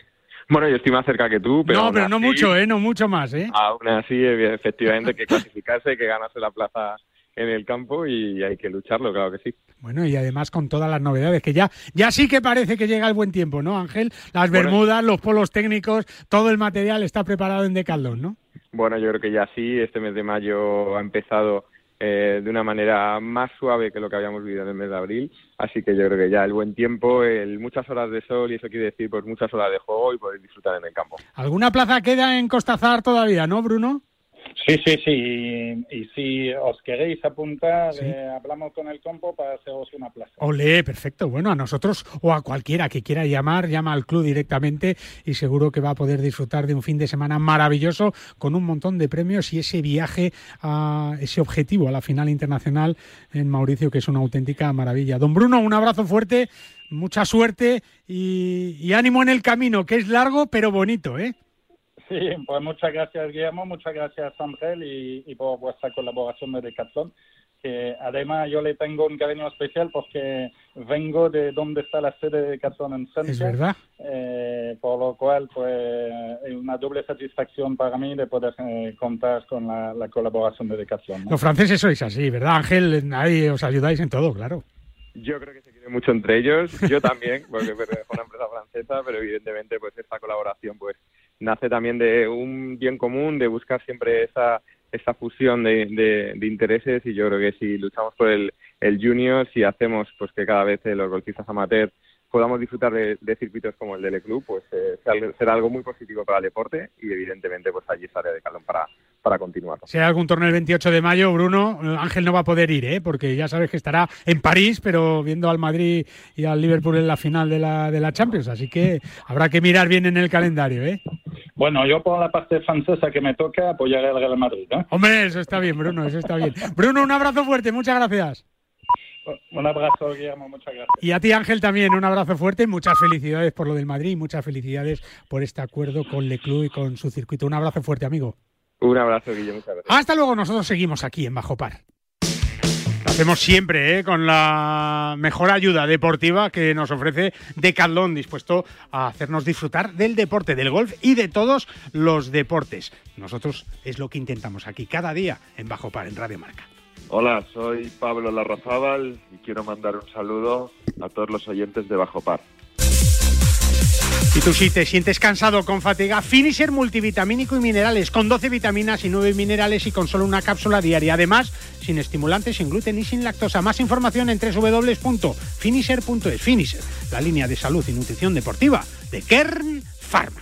[0.50, 1.84] Bueno, yo estoy más cerca que tú, pero.
[1.84, 2.68] No, pero no así, mucho, ¿eh?
[2.68, 3.50] No mucho más, ¿eh?
[3.54, 6.98] Aún así, efectivamente, hay que clasificarse, hay que ganarse la plaza
[7.36, 9.56] en el campo y hay que lucharlo, claro que sí.
[9.80, 13.08] Bueno, y además con todas las novedades, que ya, ya sí que parece que llega
[13.08, 14.12] el buen tiempo, ¿no, Ángel?
[14.34, 18.38] Las bermudas, los polos técnicos, todo el material está preparado en Decathlon, ¿no?
[18.72, 21.66] Bueno, yo creo que ya sí, este mes de mayo ha empezado
[22.00, 24.98] eh, de una manera más suave que lo que habíamos vivido en el mes de
[24.98, 25.32] abril.
[25.58, 28.56] Así que yo creo que ya el buen tiempo, el muchas horas de sol y
[28.56, 31.18] eso quiere decir pues muchas horas de juego y poder disfrutar en el campo.
[31.34, 34.02] ¿Alguna plaza queda en Costazar todavía, no, Bruno?
[34.66, 35.12] Sí, sí, sí.
[35.12, 38.00] Y, y si os queréis apuntar, sí.
[38.04, 40.32] eh, hablamos con el compo para haceros una plaza.
[40.38, 41.30] Ole, perfecto.
[41.30, 45.72] Bueno, a nosotros o a cualquiera que quiera llamar, llama al club directamente y seguro
[45.72, 49.10] que va a poder disfrutar de un fin de semana maravilloso con un montón de
[49.10, 52.98] premios y ese viaje a ese objetivo a la final internacional
[53.34, 55.20] en Mauricio, que es una auténtica maravilla.
[55.20, 56.50] Don Bruno, un abrazo fuerte,
[56.90, 61.36] mucha suerte y, y ánimo en el camino, que es largo pero bonito, ¿eh?
[62.08, 67.12] Sí, pues muchas gracias Guillermo, muchas gracias Ángel y, y, por vuestra colaboración de Decathlon.
[67.62, 72.44] Que además yo le tengo un cariño especial porque vengo de donde está la sede
[72.44, 73.32] de Decathlon en Francia.
[73.32, 73.76] Es verdad.
[73.98, 76.14] Eh, por lo cual, pues
[76.46, 80.78] es una doble satisfacción para mí de poder eh, contar con la, la, colaboración de
[80.78, 81.24] Decathlon.
[81.24, 81.32] ¿no?
[81.32, 83.12] Los franceses sois así, ¿verdad Ángel?
[83.14, 84.64] Ahí os ayudáis en todo, claro.
[85.16, 89.02] Yo creo que se quieren mucho entre ellos, yo también, porque a una empresa francesa,
[89.06, 90.98] pero evidentemente pues esta colaboración pues
[91.40, 96.48] nace también de un bien común, de buscar siempre esa esa fusión de, de, de
[96.48, 100.46] intereses y yo creo que si luchamos por el, el junior, si hacemos pues que
[100.46, 101.92] cada vez los golfistas amateurs
[102.36, 105.00] podamos disfrutar de, de, circuitos como el del club, pues eh,
[105.38, 108.86] será algo muy positivo para el deporte y evidentemente pues allí estaré de calón para,
[109.22, 109.80] para continuar.
[109.86, 112.84] Si hay algún torneo el 28 de mayo, Bruno, Ángel no va a poder ir,
[112.84, 113.00] ¿eh?
[113.00, 117.08] porque ya sabes que estará en París, pero viendo al Madrid y al Liverpool en
[117.08, 120.30] la final de la, de la Champions, así que habrá que mirar bien en el
[120.30, 120.84] calendario.
[120.84, 121.02] ¿eh?
[121.56, 124.68] Bueno, yo por la parte francesa que me toca apoyar al Real Madrid.
[124.72, 124.86] ¿eh?
[124.90, 126.54] Hombre, eso está bien, Bruno, eso está bien.
[126.76, 128.46] Bruno, un abrazo fuerte, muchas gracias.
[129.52, 130.90] Un abrazo, Guillermo, muchas gracias.
[131.02, 132.68] Y a ti, Ángel, también un abrazo fuerte.
[132.68, 136.66] Muchas felicidades por lo del Madrid y muchas felicidades por este acuerdo con Le Club
[136.66, 137.46] y con su circuito.
[137.46, 138.36] Un abrazo fuerte, amigo.
[138.80, 139.98] Un abrazo, Guillermo, muchas gracias.
[139.98, 141.82] Hasta luego, nosotros seguimos aquí en Bajo Par.
[143.06, 144.04] Lo hacemos siempre ¿eh?
[144.04, 150.56] con la mejor ayuda deportiva que nos ofrece Decathlon, dispuesto a hacernos disfrutar del deporte,
[150.56, 152.92] del golf y de todos los deportes.
[153.16, 156.68] Nosotros es lo que intentamos aquí cada día en Bajo Par, en Radio Marca.
[157.10, 162.22] Hola, soy Pablo Larrazábal y quiero mandar un saludo a todos los oyentes de Bajo
[162.22, 162.42] Par.
[164.34, 169.06] Si tú sí te sientes cansado con fatiga, Finisher multivitamínico y minerales, con 12 vitaminas
[169.06, 171.14] y 9 minerales y con solo una cápsula diaria.
[171.14, 173.62] Además, sin estimulantes, sin gluten y sin lactosa.
[173.62, 176.42] Más información en www.finisher.es.
[176.42, 180.42] Finisher, la línea de salud y nutrición deportiva de Kern Pharma.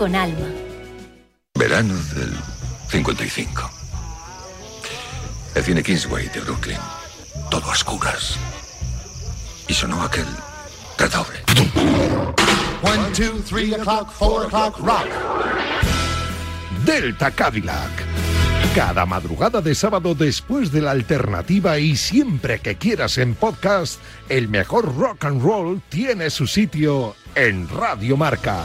[0.00, 0.46] con alma.
[1.58, 2.32] Verano del
[2.88, 3.70] 55.
[5.54, 6.78] El cine Kingsway de Brooklyn.
[7.50, 8.38] Todo a oscuras.
[9.68, 10.24] Y sonó aquel
[10.96, 11.40] redoble.
[12.82, 15.06] One, two, three o'clock, four o'clock, rock.
[16.86, 17.90] Delta Cadillac.
[18.74, 24.48] Cada madrugada de sábado después de la alternativa y siempre que quieras en podcast, el
[24.48, 28.64] mejor rock and roll tiene su sitio en Radio Marca.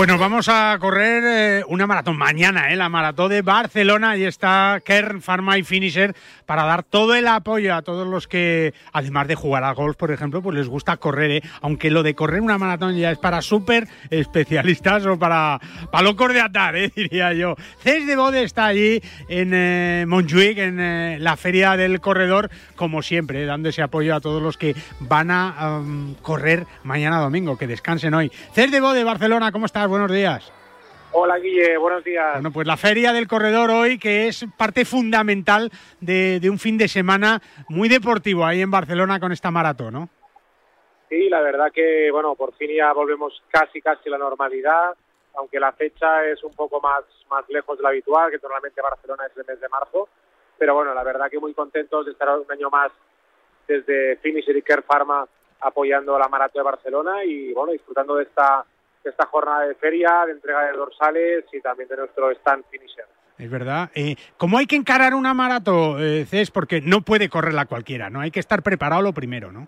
[0.00, 4.16] Pues nos vamos a correr eh, una maratón mañana, eh, la maratón de Barcelona.
[4.16, 8.72] Y está Kern Pharma y Finisher para dar todo el apoyo a todos los que,
[8.94, 11.30] además de jugar al golf, por ejemplo, pues les gusta correr.
[11.30, 11.42] eh.
[11.60, 15.60] Aunque lo de correr una maratón ya es para súper especialistas o para,
[15.92, 17.56] para locos de andar, eh, diría yo.
[17.82, 23.02] Cés de Bode está allí en eh, Montjuic, en eh, la feria del corredor, como
[23.02, 25.82] siempre, dando ese apoyo a todos los que van a
[26.22, 27.58] correr mañana domingo.
[27.58, 28.32] Que descansen hoy.
[28.54, 29.89] Cés de Bode, Barcelona, ¿cómo estás?
[29.90, 30.52] Buenos días.
[31.10, 32.34] Hola Guille, buenos días.
[32.34, 35.68] Bueno, pues la feria del corredor hoy, que es parte fundamental
[36.00, 40.08] de, de, un fin de semana muy deportivo ahí en Barcelona con esta maratón, ¿no?
[41.08, 44.94] Sí, la verdad que, bueno, por fin ya volvemos casi, casi a la normalidad,
[45.34, 49.26] aunque la fecha es un poco más, más lejos de la habitual, que normalmente Barcelona
[49.26, 50.08] es el mes de marzo.
[50.56, 52.92] Pero bueno, la verdad que muy contentos de estar un año más
[53.66, 55.26] desde Finisher y Care Pharma
[55.58, 58.64] apoyando la maratón de Barcelona y, bueno, disfrutando de esta
[59.04, 63.06] esta jornada de feria, de entrega de dorsales y también de nuestro stand finisher.
[63.38, 63.90] Es verdad.
[63.94, 66.50] Eh, ¿Cómo hay que encarar una maratón, eh, Cés?
[66.50, 68.20] Porque no puede correrla cualquiera, ¿no?
[68.20, 69.66] Hay que estar preparado lo primero, ¿no?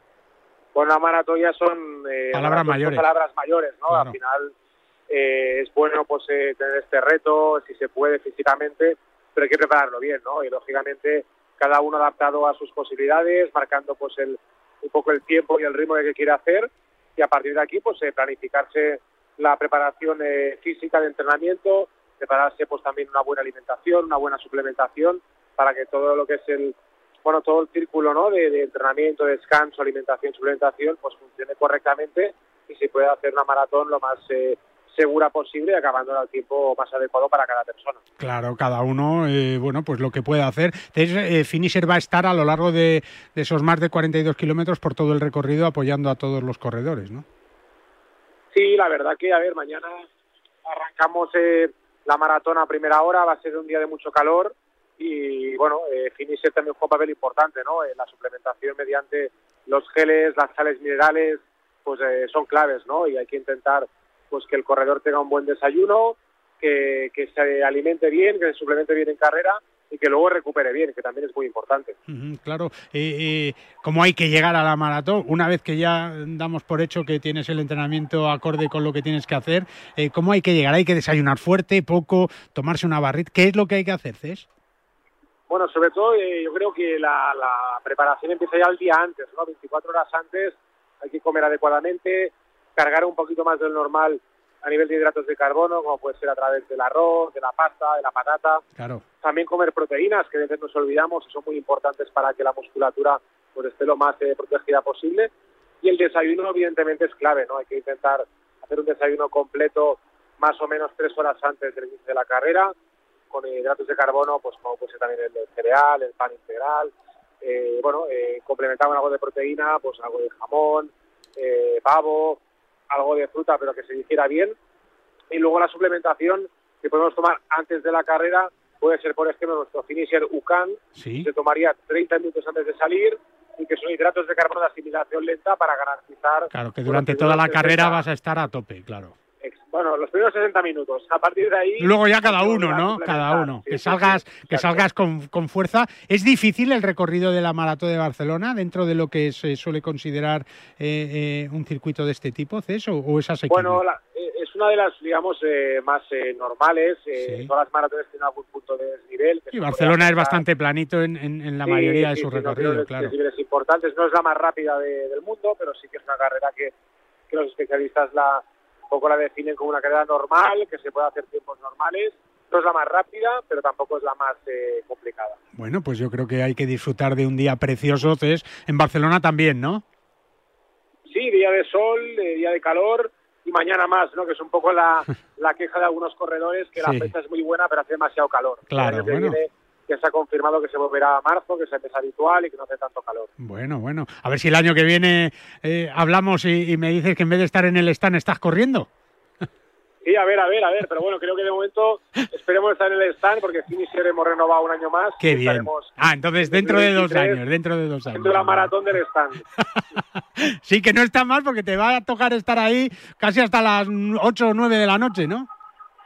[0.74, 2.96] Bueno, la maratón ya son eh, palabras mayores.
[2.98, 3.88] Palabras mayores, ¿no?
[3.88, 4.10] Claro.
[4.10, 4.52] Al final
[5.08, 8.96] eh, es bueno pues tener este reto, si se puede físicamente,
[9.32, 10.44] pero hay que prepararlo bien, ¿no?
[10.44, 11.24] Y lógicamente
[11.56, 14.38] cada uno adaptado a sus posibilidades, marcando pues el,
[14.82, 16.70] un poco el tiempo y el ritmo que quiere hacer
[17.16, 19.00] y a partir de aquí pues planificarse
[19.38, 25.20] la preparación eh, física de entrenamiento, prepararse pues también una buena alimentación, una buena suplementación
[25.56, 26.74] para que todo lo que es el
[27.22, 28.30] bueno todo el círculo ¿no?
[28.30, 32.34] de, de entrenamiento, descanso, alimentación, suplementación pues funcione correctamente
[32.68, 34.56] y se pueda hacer una maratón lo más eh,
[34.96, 37.98] segura posible, acabando al tiempo más adecuado para cada persona.
[38.16, 40.72] Claro, cada uno, eh, bueno, pues lo que pueda hacer.
[40.94, 43.02] Entonces, eh, Finisher va a estar a lo largo de,
[43.34, 47.10] de esos más de 42 kilómetros por todo el recorrido apoyando a todos los corredores,
[47.10, 47.24] ¿no?
[48.54, 49.88] Sí, la verdad que, a ver, mañana
[50.64, 51.70] arrancamos eh,
[52.04, 54.54] la maratón a primera hora, va a ser un día de mucho calor
[54.98, 57.82] y, bueno, eh, Finisher también juega un papel importante, ¿no?
[57.84, 59.30] Eh, la suplementación mediante
[59.66, 61.40] los geles, las sales minerales,
[61.82, 63.06] pues eh, son claves, ¿no?
[63.06, 63.86] Y hay que intentar
[64.28, 66.16] pues que el corredor tenga un buen desayuno,
[66.60, 69.58] que, que se alimente bien, que se suplemente bien en carrera
[69.92, 71.94] y que luego recupere bien, que también es muy importante.
[72.08, 75.22] Uh -huh, claro, eh, eh, ¿cómo hay que llegar a la maratón?
[75.28, 79.02] Una vez que ya damos por hecho que tienes el entrenamiento acorde con lo que
[79.02, 79.64] tienes que hacer,
[79.96, 80.72] eh, ¿cómo hay que llegar?
[80.72, 83.30] ¿Hay que desayunar fuerte, poco, tomarse una barrita?
[83.34, 84.48] ¿Qué es lo que hay que hacer, Cés?
[85.46, 89.26] Bueno, sobre todo eh, yo creo que la, la, preparación empieza ya el día antes,
[89.36, 89.44] ¿no?
[89.44, 90.54] 24 horas antes
[91.02, 92.32] hay que comer adecuadamente,
[92.74, 94.18] cargar un poquito más del normal
[94.62, 97.52] a nivel de hidratos de carbono, como puede ser a través del arroz, de la
[97.52, 98.60] pasta, de la patata.
[98.76, 99.02] Claro.
[99.20, 102.52] También comer proteínas, que a veces nos olvidamos, y son muy importantes para que la
[102.52, 103.20] musculatura
[103.54, 105.30] pues, esté lo más eh, protegida posible.
[105.82, 107.58] Y el desayuno, evidentemente, es clave, ¿no?
[107.58, 108.24] Hay que intentar
[108.62, 109.98] hacer un desayuno completo
[110.38, 112.72] más o menos tres horas antes del inicio de la carrera,
[113.28, 116.92] con hidratos de carbono, pues como puede ser también el, el cereal, el pan integral.
[117.40, 120.90] Eh, bueno, eh, complementar con algo de proteína, pues algo de jamón,
[121.36, 122.38] eh, pavo,
[122.94, 124.50] algo de fruta, pero que se digiera bien.
[125.30, 126.46] Y luego la suplementación
[126.80, 128.48] que podemos tomar antes de la carrera
[128.80, 131.22] puede ser, por ejemplo, nuestro finisher UCAN, ¿Sí?
[131.22, 133.16] se tomaría 30 minutos antes de salir
[133.58, 136.48] y que son hidratos de carbono de asimilación lenta para garantizar...
[136.48, 139.14] Claro, que durante toda la carrera vas a estar a tope, claro.
[139.72, 141.02] Bueno, los primeros 60 minutos.
[141.08, 141.78] A partir de ahí...
[141.80, 142.98] Luego ya cada uno, ¿no?
[142.98, 143.62] Cada uno.
[143.64, 145.86] Sí, que sí, salgas, sí, que salgas con, con, fuerza.
[146.08, 149.80] ¿Es difícil el recorrido de la Maratón de Barcelona dentro de lo que se suele
[149.80, 150.42] considerar
[150.78, 153.62] eh, eh, un circuito de este tipo, Cés, o, o es asequible?
[153.62, 156.98] Bueno, la, eh, es una de las, digamos, eh, más eh, normales.
[157.02, 157.46] Sí.
[157.46, 159.42] Todas las maratones tienen algún punto de desnivel.
[159.52, 162.84] Y Barcelona es bastante planito en, en, en la sí, mayoría de su recorrido, no
[162.84, 163.04] claro.
[163.04, 163.96] Desniveles importantes.
[163.96, 166.74] No es la más rápida de, del mundo, pero sí que es una carrera que,
[167.30, 168.42] que los especialistas la
[168.92, 172.12] poco la definen como una carrera normal, que se puede hacer tiempos normales.
[172.50, 175.34] No es la más rápida, pero tampoco es la más eh, complicada.
[175.52, 178.44] Bueno, pues yo creo que hay que disfrutar de un día precioso, Cés.
[178.66, 179.82] En Barcelona también, ¿no?
[181.10, 183.10] Sí, día de sol, eh, día de calor
[183.46, 184.26] y mañana más, ¿no?
[184.26, 185.02] Que es un poco la,
[185.38, 186.86] la queja de algunos corredores, que Sí.
[186.92, 188.58] la fecha es muy buena, pero hace demasiado calor.
[188.68, 189.30] Claro, bueno.
[189.30, 189.48] viene
[189.88, 192.50] ya se ha confirmado que se volverá a marzo, que es el mes habitual y
[192.50, 193.28] que no hace tanto calor.
[193.36, 194.06] Bueno, bueno.
[194.22, 197.28] A ver si el año que viene eh, hablamos y, y me dices que en
[197.30, 198.88] vez de estar en el stand estás corriendo.
[200.04, 202.00] Sí, a ver, a ver, a ver, pero bueno, creo que de momento
[202.32, 205.14] esperemos estar en el stand porque Finisher hemos renovado un año más.
[205.20, 205.42] Qué bien.
[205.42, 208.14] estaremos Ah, entonces dentro de dos 2023 años, dentro de dos años.
[208.14, 209.42] Dentro de la maratón del stand.
[210.62, 213.86] Sí, que no está mal porque te va a tocar estar ahí casi hasta las
[213.86, 215.46] 8 o 9 de la noche, ¿no?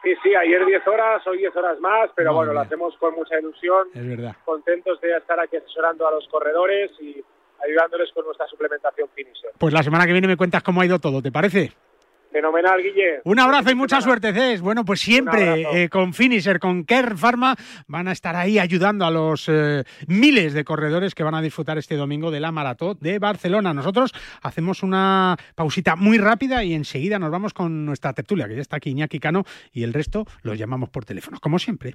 [0.06, 2.66] Sí, sí, ayer 10 horas, hoy 10 horas más, pero Muy bueno, lo bien.
[2.68, 4.36] hacemos con mucha ilusión, Es verdad.
[4.44, 7.24] contentos de estar aquí asesorando a los corredores y
[7.66, 9.50] ayudándoles con nuestra suplementación Finisher.
[9.58, 11.72] Pues la semana que viene me cuentas cómo ha ido todo, ¿te parece?
[12.36, 13.22] Fenomenal, Guille.
[13.24, 14.60] Un abrazo y mucha suerte, Cés.
[14.60, 17.56] Bueno, pues siempre eh, con Finisher, con Care Pharma,
[17.86, 21.78] van a estar ahí ayudando a los eh, miles de corredores que van a disfrutar
[21.78, 23.72] este domingo de la Maratón de Barcelona.
[23.72, 24.12] Nosotros
[24.42, 28.76] hacemos una pausita muy rápida y enseguida nos vamos con nuestra tertulia, que ya está
[28.76, 31.94] aquí Iñaki Cano, y el resto los llamamos por teléfono, como siempre.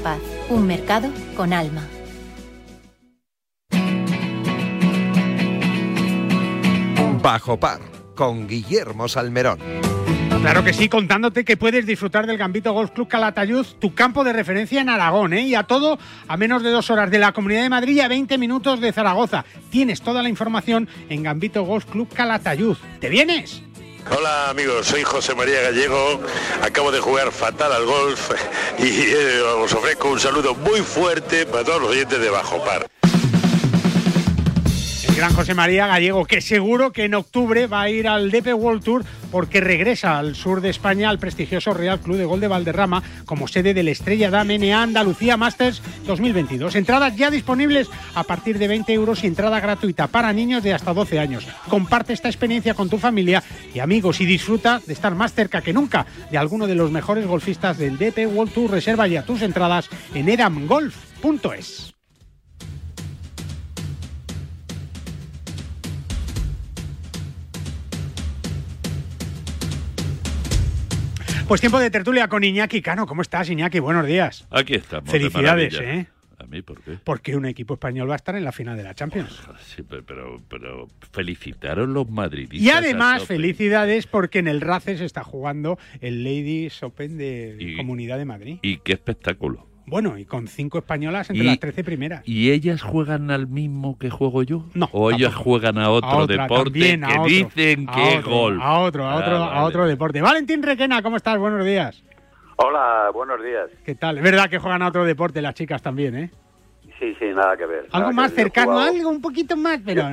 [0.01, 1.87] Paz, un mercado con alma.
[7.21, 7.79] Bajo par
[8.15, 9.59] con Guillermo Salmerón.
[10.41, 14.33] Claro que sí, contándote que puedes disfrutar del Gambito Golf Club Calatayud, tu campo de
[14.33, 15.43] referencia en Aragón, ¿eh?
[15.43, 18.07] y a todo a menos de dos horas de la Comunidad de Madrid y a
[18.07, 19.45] 20 minutos de Zaragoza.
[19.69, 22.75] Tienes toda la información en Gambito Golf Club Calatayud.
[22.99, 23.61] ¿Te vienes?
[24.09, 26.19] Hola amigos, soy José María Gallego,
[26.63, 28.31] acabo de jugar fatal al golf
[28.79, 32.87] y eh, os ofrezco un saludo muy fuerte para todos los oyentes de Bajo Par.
[35.21, 38.83] Gran José María Gallego, que seguro que en octubre va a ir al DP World
[38.83, 43.03] Tour porque regresa al sur de España al prestigioso Real Club de Gol de Valderrama
[43.25, 46.73] como sede del Estrella Damm NA Andalucía Masters 2022.
[46.73, 50.91] Entradas ya disponibles a partir de 20 euros y entrada gratuita para niños de hasta
[50.91, 51.47] 12 años.
[51.69, 53.43] Comparte esta experiencia con tu familia
[53.75, 57.27] y amigos y disfruta de estar más cerca que nunca de alguno de los mejores
[57.27, 58.71] golfistas del DP World Tour.
[58.71, 61.93] Reserva ya tus entradas en edamgolf.es.
[71.51, 73.05] Pues tiempo de tertulia con Iñaki Cano.
[73.05, 73.79] ¿Cómo estás, Iñaki?
[73.79, 74.47] Buenos días.
[74.51, 75.11] Aquí estamos.
[75.11, 75.77] de Felicidades.
[75.81, 76.07] ¿eh?
[76.39, 76.97] ¿A mí por qué?
[77.03, 79.37] Porque un equipo español va a estar en la final de la Champions.
[79.65, 82.61] Sí, pero, pero, felicitaron los madridistas.
[82.61, 87.75] Y además, felicidades porque en el RACE se está jugando el Ladies Open de Y-
[87.75, 88.59] Comunidad de Madrid.
[88.61, 89.67] Y qué espectáculo.
[89.85, 92.21] Bueno, y con cinco españolas entre Y- las 13 primeras.
[92.27, 94.65] ¿Y ellas juegan al mismo que juego yo?
[94.73, 95.43] No, ¿O ellas tampoco.
[95.43, 98.31] juegan a otro A otra, deporte también, a que otro, dicen a que es otro,
[98.31, 98.59] gol?
[98.61, 100.21] A otro, a otro, Ah, a otro deporte.
[100.21, 101.37] Valentín Requena, ¿cómo estás?
[101.37, 102.03] Buenos días.
[102.57, 103.69] Hola, buenos días.
[103.83, 104.17] ¿Qué tal?
[104.19, 106.31] Es verdad que juegan a otro deporte las chicas también, ¿eh?
[106.99, 107.87] Sí, sí, nada que ver.
[107.91, 108.29] Algo más.
[108.31, 110.03] Yo cercano, jugado- algo un poquito más, pero,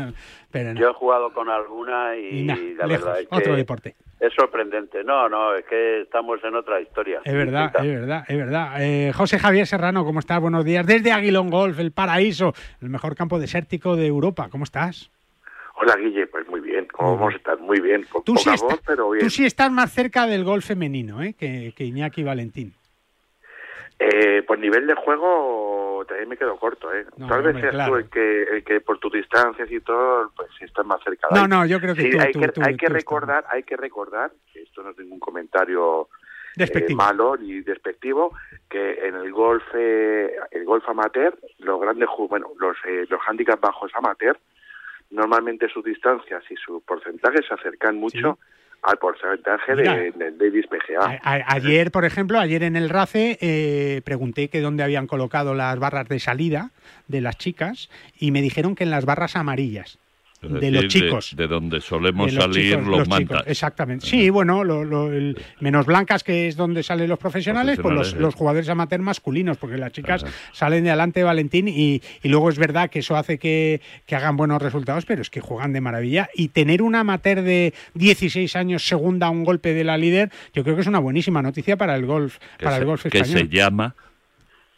[0.50, 0.80] pero no.
[0.80, 2.54] Yo he jugado con alguna y, Y la
[2.86, 3.94] lejos, verdad es que otro deporte.
[4.20, 5.04] Es sorprendente.
[5.04, 7.20] No, no, es que estamos en otra historia.
[7.24, 8.82] Es verdad, es verdad, es verdad.
[8.82, 10.40] Eh, José Javier Serrano, ¿cómo estás?
[10.40, 10.86] Buenos días.
[10.86, 14.48] Desde Aguilón Golf, el paraíso, el mejor campo desértico de Europa.
[14.50, 15.10] ¿Cómo estás?
[15.80, 17.58] Hola Guille, pues muy bien, ¿cómo vamos a estar?
[17.60, 19.24] Muy bien, con Tú poca sí, voz, pero bien.
[19.24, 21.34] tú sí estás más cerca del golf femenino ¿eh?
[21.38, 22.74] que, que Iñaki Valentín.
[24.00, 27.04] Eh, pues nivel de juego también me quedo corto, ¿eh?
[27.16, 27.92] No, Tal vez hombre, seas claro.
[27.92, 31.40] tú el que, el que por tus distancias y todo, pues estás más cerca No,
[31.42, 31.48] ahí.
[31.48, 33.76] no, yo creo que Sí, tú- hay tú- que, tú- hay que recordar, hay que
[33.76, 36.08] recordar, que esto no es ningún comentario
[36.56, 38.34] eh, malo ni despectivo,
[38.70, 43.60] que en el golf, eh, el golf amateur, los grandes, bueno, los, eh, los handicaps
[43.60, 44.38] bajos amateur,
[45.10, 48.38] normalmente sus distancias y sus porcentajes se acercan mucho
[48.82, 49.94] al porcentaje Mira.
[49.96, 51.00] de, del Davis PGA.
[51.22, 55.54] A- a- ayer, por ejemplo, ayer en el RACE eh, pregunté que dónde habían colocado
[55.54, 56.70] las barras de salida
[57.08, 59.98] de las chicas y me dijeron que en las barras amarillas
[60.40, 61.34] Es de decir, los chicos.
[61.36, 63.46] De, donde solemos de los salir chicos, los, los chicos, mantas.
[63.48, 64.06] exactamente.
[64.06, 68.14] Sí, bueno, lo- lo- el- menos blancas, que es donde salen los profesionales, pues los,
[68.14, 72.58] los jugadores amateur masculinos, porque las chicas salen de adelante, Valentín, y, y luego es
[72.58, 76.28] verdad que eso hace que, que hagan buenos resultados, pero es que juegan de maravilla.
[76.34, 80.62] Y tener una amateur de 16 años segunda a un golpe de la líder, yo
[80.62, 83.18] creo que es una buenísima noticia para el golf, que para se, el golf que
[83.18, 83.38] español.
[83.40, 83.94] se llama.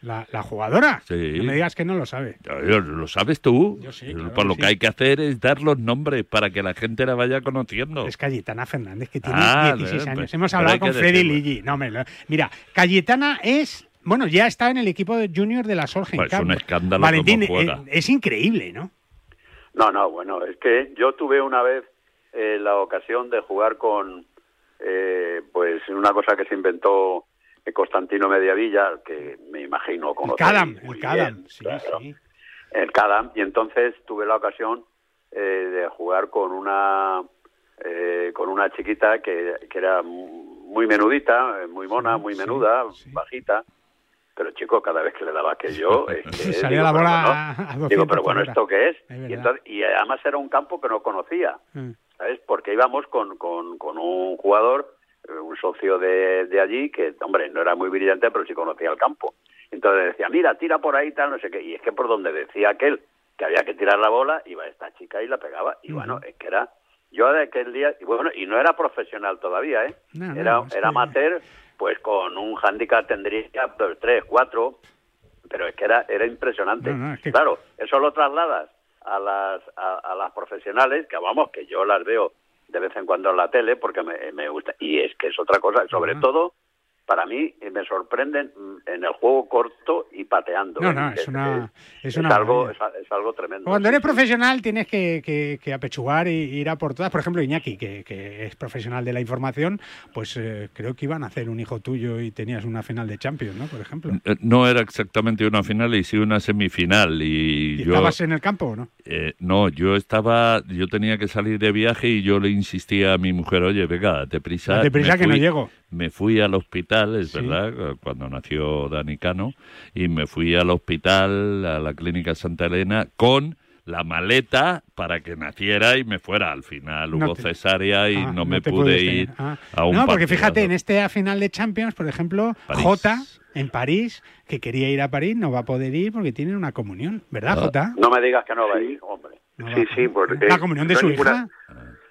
[0.01, 1.01] La, la jugadora.
[1.05, 1.33] Sí.
[1.37, 2.37] No me digas que no lo sabe.
[2.43, 3.79] ¿Lo sabes tú?
[3.81, 4.69] claro Por lo que que sí.
[4.69, 8.07] hay que hacer es dar los nombres para que la gente la vaya conociendo.
[8.07, 10.19] Es Cayetana Fernández, que tiene Ah, 16 eh, años.
[10.21, 11.23] pues, Hemos hablado con Freddy.
[11.23, 11.61] Ligi.
[11.61, 13.87] No, me lo- Mira, Cayetana es.
[14.03, 16.41] Bueno, ya está en el equipo de junior de la Solheim Pues Cup.
[16.41, 18.89] un escándalo Valentín, eh, es increíble, ¿no?
[19.75, 21.83] No, no, bueno, es que yo tuve una vez
[22.33, 24.25] eh, la ocasión de jugar con,
[24.79, 27.25] eh, pues, una cosa que se inventó
[27.73, 31.45] Constantino Mediavilla, que me imagino El conocéis Cadam, el Cadam.
[31.47, 31.99] Sí, claro.
[31.99, 32.15] sí.
[32.71, 34.83] el Cadam, y entonces tuve la ocasión
[35.31, 37.21] eh, de jugar con una
[37.85, 42.83] eh, con una chiquita que, que era muy menudita, eh, muy mona, muy menuda,
[43.13, 43.63] bajita,
[44.35, 47.69] pero chico, cada vez que le daba que yo, Salía digo, la pero bola bueno,
[47.71, 48.41] a 200 digo, pero bueno.
[48.41, 48.97] ¿esto qué es?
[49.09, 51.57] Es y, entonces- y además era un campo que no conocía.
[51.73, 51.91] Mm.
[52.17, 52.39] ¿sabes?
[52.45, 54.95] Porque íbamos con, con, con un jugador,
[55.29, 58.97] un socio de, de allí, que, hombre, no era muy brillante, pero sí conocía el
[58.97, 59.33] campo.
[59.69, 61.61] Entonces decía, mira, tira por ahí, tal, no sé qué.
[61.61, 63.01] Y es que por donde decía aquel
[63.37, 65.77] que había que tirar la bola, iba esta chica y la pegaba.
[65.83, 66.69] Y bueno, es que era...
[67.13, 69.95] Yo de aquel día, y bueno, y no era profesional todavía, ¿eh?
[70.13, 71.41] No, era era amateur,
[71.77, 74.79] pues con un handicap tendría dos, tres, cuatro,
[75.49, 76.89] pero es que era, era impresionante.
[76.91, 78.69] No, no, es que- Claro, eso lo trasladas
[79.01, 82.31] a las, a, a las profesionales, que vamos, que yo las veo
[82.71, 84.73] de vez en cuando en la tele porque me, me gusta.
[84.79, 86.53] Y es que es otra cosa, sobre todo,
[87.05, 90.79] para mí, eh, me sorprenden mm, en el juego corto y pateando.
[90.79, 91.69] No, no, es una.
[92.01, 92.99] Es, es una algo, maravilla.
[92.99, 93.65] es, es algo tremendo.
[93.69, 97.11] Cuando eres profesional tienes que, que- que apechugar y ir a por todas.
[97.11, 99.81] Por ejemplo, Iñaki, que, que es profesional de la información,
[100.13, 103.17] pues eh, creo que iban a hacer un hijo tuyo y tenías una final de
[103.17, 103.65] Champions, ¿no?
[103.65, 104.13] Por ejemplo.
[104.23, 107.21] Eh, No era exactamente una final y sí una semifinal.
[107.21, 108.87] Y, ¿Y yo, estabas en el campo o no?
[109.05, 113.17] Eh, no, yo estaba, yo tenía que salir de viaje y yo le insistía a
[113.17, 114.75] mi mujer, oye, venga, date prisa.
[114.75, 115.69] Date prisa que no llego.
[115.89, 117.39] Me fui al hospital, es Sí.
[117.39, 119.53] verdad, cuando nació Dani Cano,
[119.93, 125.35] y me fui al hospital, a la clínica Santa Elena, con la maleta para que
[125.35, 126.51] naciera y me fuera.
[126.51, 129.57] Al final No hubo te- cesárea y Ah, no me pude ir Ah.
[129.73, 130.37] a un No, porque partido.
[130.37, 132.83] fíjate, en este final de Champions, por ejemplo, París.
[132.83, 133.23] Jota
[133.53, 136.71] en París, que quería ir a París, no va a poder ir porque tiene una
[136.71, 137.61] comunión, ¿verdad, Ah.
[137.61, 137.93] Jota?
[137.97, 139.39] No me digas que no va a ir, hombre.
[139.75, 141.47] Sí, sí, porque La comunión de su hija.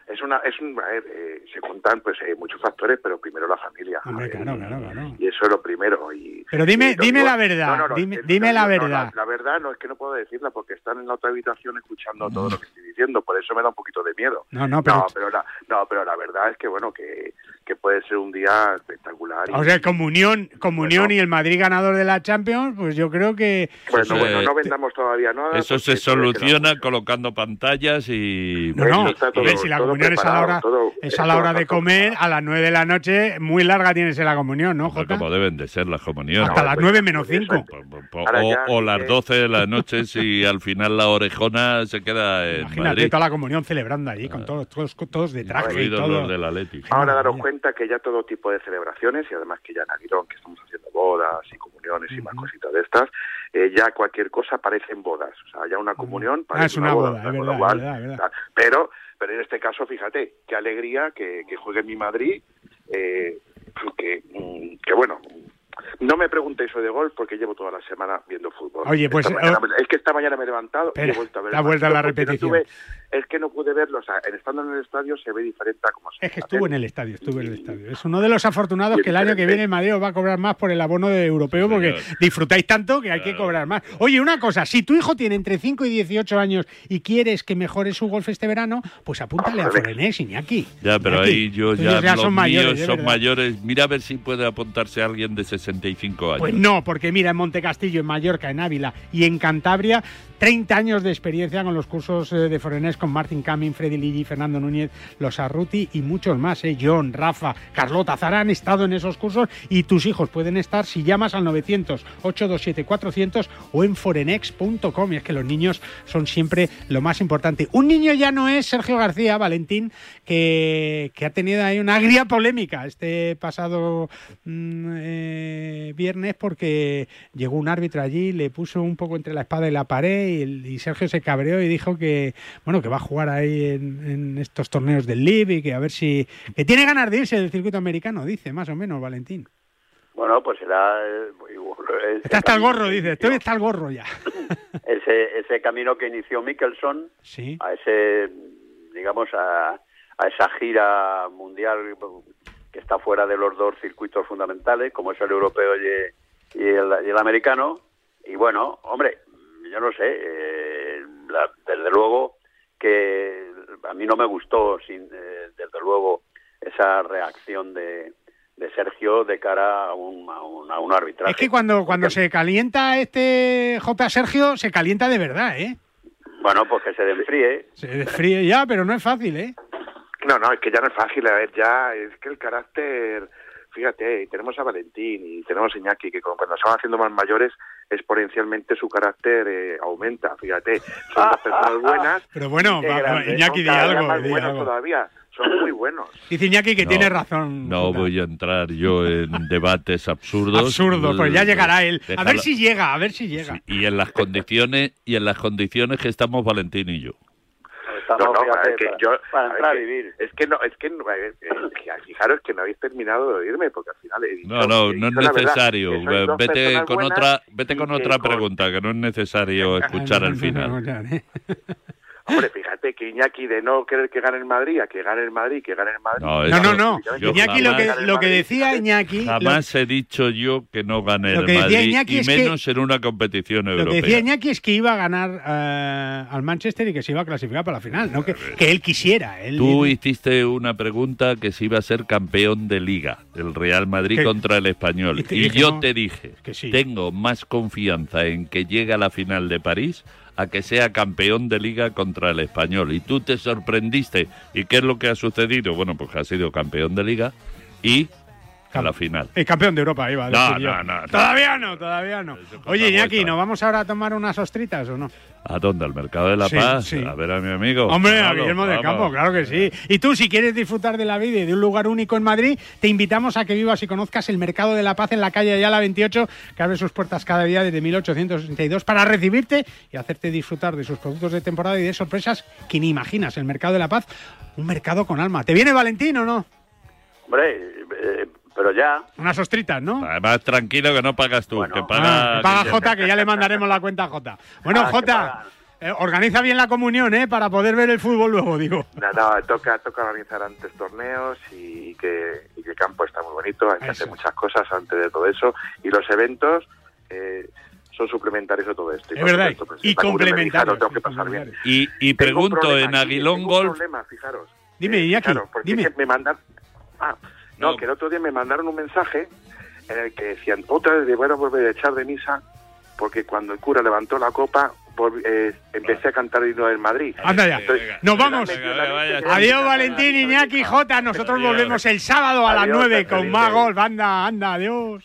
[0.06, 3.46] Es una, es un, a ver, eh, se juntan pues eh, muchos factores, pero primero
[3.46, 4.00] la familia.
[4.04, 5.14] Hombre, Eh, claro, claro, claro.
[5.20, 6.12] Y eso es lo primero.
[6.12, 8.62] Y, Pero dime, y dime la verdad, No, no, no, dime, eh, dime no, la
[8.62, 9.12] no, verdad.
[9.14, 12.28] La, verdad no es que no puedo decirla porque están en la otra habitación escuchando
[12.28, 14.46] todo lo que estoy diciendo, por eso me da un poquito de miedo.
[14.50, 17.34] No, no, pero- no, pero la, no, pero la verdad es que bueno que,
[17.70, 19.48] que puede ser un día espectacular.
[19.48, 23.36] y- O sea, comunión, comunión y el Madrid ganador de la Champions, pues yo creo
[23.36, 23.70] que...
[23.90, 25.56] bueno, Eso bueno, se- no vendamos todavía nada.
[25.56, 28.72] Eso se todavía queda soluciona colocando pantallas y...
[28.74, 31.52] No, no, todo- si la comunión es a la hora, todo- es a la hora
[31.52, 34.76] de comer, a las 9 de la noche, muy larga tiene que ser la comunión,
[34.76, 35.16] ¿no, Pues Jota?
[35.18, 36.48] como deben de ser las comuniones.
[36.48, 37.64] Hasta las 9 menos 5.
[38.12, 41.86] O, Ahora ya, o las eh, 12 de la noche si al final la orejona
[41.86, 43.10] se queda en Imagínate Madrid.
[43.10, 46.08] toda la comunión celebrando allí, con todos, todos, todos de traje y todo.
[46.08, 46.82] los del Atleti.
[46.90, 50.26] Ahora daros cuenta que ya todo tipo de celebraciones y además que ya en Aguirón,
[50.26, 53.08] que estamos haciendo bodas y comuniones y más cositas de estas,
[53.52, 55.34] eh, ya cualquier cosa parecen bodas.
[55.46, 59.32] O sea, ya una comunión Ah, parece es una boda, o es verdad, Pero, pero
[59.34, 62.42] en este caso, fíjate, qué alegría que, que juegue mi Madrid,
[62.92, 63.38] eh,
[63.96, 65.20] que, mm, que bueno...
[66.00, 68.84] No me preguntéis hoy de golf porque llevo toda la semana viendo fútbol.
[68.86, 71.42] Oye, pues, mañana me- es que esta mañana me he levantado y he vuelto a
[71.42, 71.54] ver.
[71.54, 72.50] el vuelta a la no repetición.
[72.50, 72.66] tuve-
[73.10, 73.98] es que no pude verlo.
[73.98, 76.40] O sea, en estando en el estadio se ve diferente a como se Es que
[76.40, 77.90] estuvo en el estadio, estuvo en el estadio.
[77.90, 80.12] Es uno de los afortunados que el año que viene el Madrid os va a
[80.12, 83.82] cobrar más por el abono de europeo porque disfrutáis tanto que hay que cobrar más.
[83.98, 87.56] Oye, una cosa, si tu hijo tiene entre 5 y 18 años y quieres que
[87.56, 90.66] mejore su golf este verano, pues apúntale a Forenex, Iñaki.
[90.82, 93.62] Ya, pero Iñaki, ahí yo ya, ya los son mayores, míos son mayores.
[93.62, 96.38] Mira a ver si puede apuntarse alguien de 65 años.
[96.38, 100.02] Pues no, porque mira, en Montecastillo, en Mallorca, en Ávila y en Cantabria,
[100.38, 104.24] 30 años de experiencia con los cursos eh, de Forenés con Martin Camin, Freddy Ligi,
[104.24, 106.64] Fernando Núñez, Los Arruti y muchos más.
[106.64, 106.76] eh.
[106.80, 111.02] John, Rafa, Carlota, Zara han estado en esos cursos y tus hijos pueden estar si
[111.02, 115.12] llamas al 900-827-400 o en forenex.com.
[115.12, 117.68] Y es que los niños son siempre lo más importante.
[117.72, 119.92] Un niño ya no es Sergio García, Valentín,
[120.24, 124.08] que, ha tenido ahí una agria polémica este pasado
[124.44, 129.68] mm, eh, viernes porque llegó un árbitro allí, le puso un poco entre la espada
[129.68, 132.34] y la pared y, y Sergio se cabreó y dijo que
[132.64, 135.78] bueno que va a jugar ahí en, en estos torneos del LIB y que a
[135.78, 136.26] ver si
[136.56, 139.46] que tiene ganas de irse del circuito americano, dice más o menos Valentín.
[140.14, 140.98] Bueno, pues será...
[141.06, 141.28] eh,
[142.24, 144.04] Está hasta el gorro, dice, estoy hasta el gorro ya.
[144.86, 147.56] ese, ese camino que inició Mickelson Sí.
[147.60, 148.28] a ese,
[148.94, 149.70] digamos, a,
[150.18, 151.78] a esa gira mundial
[152.72, 157.06] que está fuera de los dos circuitos fundamentales, como es el europeo y, y el,
[157.06, 157.80] y el americano.
[158.26, 159.18] Y bueno, hombre,
[159.70, 162.36] yo no sé, eh, la- desde luego
[162.80, 163.52] que
[163.88, 166.22] a mí no me gustó, sin, eh, desde luego,
[166.60, 168.12] esa reacción de,
[168.56, 171.30] de Sergio de cara a un, a un, a un arbitraje.
[171.30, 174.10] Es que cuando, cuando se calienta este J.
[174.10, 175.76] Sergio, se calienta de verdad, ¿eh?
[176.42, 177.68] Bueno, pues que se desfríe.
[177.74, 179.54] Se desfríe ya, pero no es fácil, ¿eh?
[180.26, 183.28] No, no, es que ya no es fácil, a ver, ya es que el carácter,
[183.72, 187.10] fíjate, y tenemos a Valentín y tenemos a Iñaki, que cuando se van haciendo más
[187.12, 187.52] mayores,
[187.88, 190.80] exponencialmente su carácter eh, aumenta, fíjate,
[191.14, 192.22] son dos personas buenas.
[192.32, 192.80] Pero bueno,
[193.26, 194.64] Iñaki, di algo, más di algo.
[194.64, 196.08] todavía, son muy buenos.
[196.30, 197.68] Dice Iñaki que No, tiene razón.
[197.68, 200.60] No voy a entrar yo en debates absurdos.
[200.60, 202.00] Absurdo, pues ya llegará él.
[202.16, 203.60] A ver si llega, a ver si llega.
[203.66, 207.12] Y en las condiciones y en las condiciones que estamos Valentín y yo.
[208.18, 210.14] No, no, es que para- yo, para a ver, entrar a que- vivir.
[210.18, 211.48] Es que no, es que no, eh, eh,
[212.06, 214.94] fijaros que no habéis terminado de oírme, porque al final he dicho, No, no, he
[214.96, 215.92] no es verdad, necesario.
[216.36, 220.84] Vete con otra, vete con otra con- pregunta, que no es necesario escuchar al final.
[222.26, 225.30] Hombre, fíjate que Iñaki de no querer que gane el Madrid a que gane el
[225.30, 226.24] Madrid, que gane el Madrid.
[226.24, 227.18] No, No, no, no.
[227.18, 231.02] Yo Iñaki lo que, lo que decía Iñaki, lo, Jamás he dicho yo que no
[231.02, 234.00] gane Lo el Madrid, y es que- menos en una competición lo que europea.
[234.02, 237.24] decía Iñaki es que iba a ganar eh, al Manchester y que se iba a
[237.24, 239.40] clasificar para la final, no que, que él quisiera.
[239.42, 243.86] Él, Tú hiciste una pregunta que si iba a ser campeón de liga, el Real
[243.86, 245.20] Madrid Que- contra el Español.
[245.20, 246.70] y te Y, dije, yo no, te dije, que sí.
[246.70, 250.04] tengo más confianza en que llegue a la final de París
[250.40, 252.92] a que sea campeón de liga contra el Español.
[252.92, 254.26] Y tú te sorprendiste.
[254.54, 255.74] ¿Y qué es lo que ha sucedido?
[255.74, 257.32] Bueno, pues ha sido campeón de liga
[257.82, 258.08] y
[258.72, 259.28] a la final.
[259.34, 260.70] El campeón de Europa, iba a No, yo.
[260.70, 261.06] no, no, no.
[261.08, 262.36] Todavía no, todavía no.
[262.66, 265.10] Oye, Iñaki, ¿nos vamos ahora a tomar unas ostritas o no?
[265.42, 265.84] ¿A dónde?
[265.86, 266.84] ¿Al Mercado de la Sí, Paz?
[266.84, 267.02] sí.
[267.04, 267.86] A ver a mi amigo.
[267.86, 268.80] Hombre, a Guillermo del.
[268.82, 269.70] Campo, claro que sí.
[269.88, 272.58] Y tú, si quieres disfrutar de la vida y de un lugar único en Madrid,
[272.80, 275.52] te invitamos a que vivas y conozcas el Mercado de la Paz en la calle
[275.54, 280.76] Ayala 28, que abre sus puertas cada día desde 1862 para recibirte y hacerte disfrutar
[280.76, 283.36] de sus productos de temporada y de sorpresas que ni imaginas.
[283.38, 284.06] El Mercado de la Paz,
[284.56, 285.42] un mercado con alma.
[285.44, 286.44] ¿Te viene Valentín o no?
[287.26, 287.56] Hombre,
[288.02, 288.26] eh,
[288.62, 289.02] pero ya.
[289.16, 290.04] Unas ostritas, ¿no?
[290.04, 292.36] Además, tranquilo que no pagas tú, que Ah, paga...
[292.36, 294.38] que paga Jota, que ya le mandaremos la cuenta a Jota.
[294.62, 295.44] Bueno, Ah, Jota,
[295.80, 297.26] eh, organiza bien la comunión, ¿eh?
[297.26, 298.84] Para poder ver el fútbol luego, digo.
[299.00, 303.32] No, no, toca, toca organizar antes torneos y que, y que el campo está muy
[303.32, 305.54] bonito, hay que hacer muchas cosas antes de todo eso.
[305.82, 306.68] Y los eventos
[307.08, 307.48] eh,
[307.96, 309.14] son suplementarios de todo esto.
[309.14, 311.54] Es verdad, pues, y complementarios, lo tengo que pasar bien.
[311.64, 313.70] Y, y pregunto, problema en Aguilón tengo un Golf...
[313.78, 314.50] problema, fijaros.
[314.78, 315.82] Dime, Iñaki, Claro, porque dime.
[315.84, 316.36] es que me mandan...
[317.00, 317.16] Ah,
[317.60, 319.28] no, que el otro día me mandaron un mensaje
[319.88, 322.42] en el que decían, otra vez voy a volver a echar de misa
[322.96, 326.78] porque cuando el cura levantó la copa volví- eh, empecé a cantar el himno del
[326.78, 327.14] Madrid.
[327.24, 327.58] Anda ya.
[327.58, 328.50] Entonces, Nos vamos.
[329.30, 331.00] Adiós, Valentín, Iñaki, Jota.
[331.00, 331.48] Nosotros Adiós.
[331.52, 333.78] volvemos el sábado a las Adiós, 9 hasta con golf.
[333.78, 335.04] Anda, anda, adiós.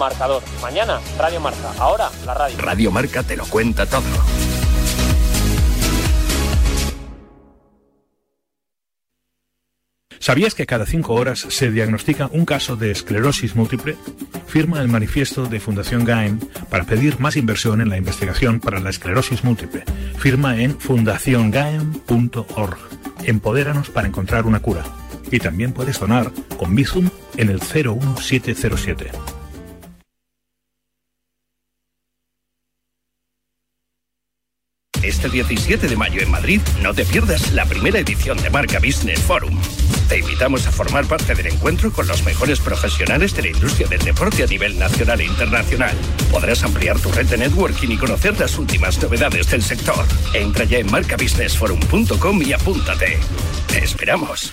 [0.00, 0.42] marcador.
[0.60, 1.72] Mañana, Radio Marca.
[1.78, 2.58] Ahora, la radio.
[2.58, 4.02] Radio Marca te lo cuenta todo.
[10.18, 13.96] ¿Sabías que cada cinco horas se diagnostica un caso de esclerosis múltiple?
[14.46, 16.38] Firma el manifiesto de Fundación GAEM
[16.68, 19.84] para pedir más inversión en la investigación para la esclerosis múltiple.
[20.18, 22.78] Firma en fundaciongaem.org.
[23.24, 24.84] Empodéranos para encontrar una cura.
[25.30, 29.39] Y también puedes donar con Bizum en el 01707.
[35.02, 39.20] Este 17 de mayo en Madrid no te pierdas la primera edición de Marca Business
[39.20, 39.58] Forum.
[40.10, 44.00] Te invitamos a formar parte del encuentro con los mejores profesionales de la industria del
[44.00, 45.96] deporte a nivel nacional e internacional.
[46.30, 50.04] Podrás ampliar tu red de networking y conocer las últimas novedades del sector.
[50.34, 53.18] Entra ya en marcabusinessforum.com y apúntate.
[53.68, 54.52] Te esperamos.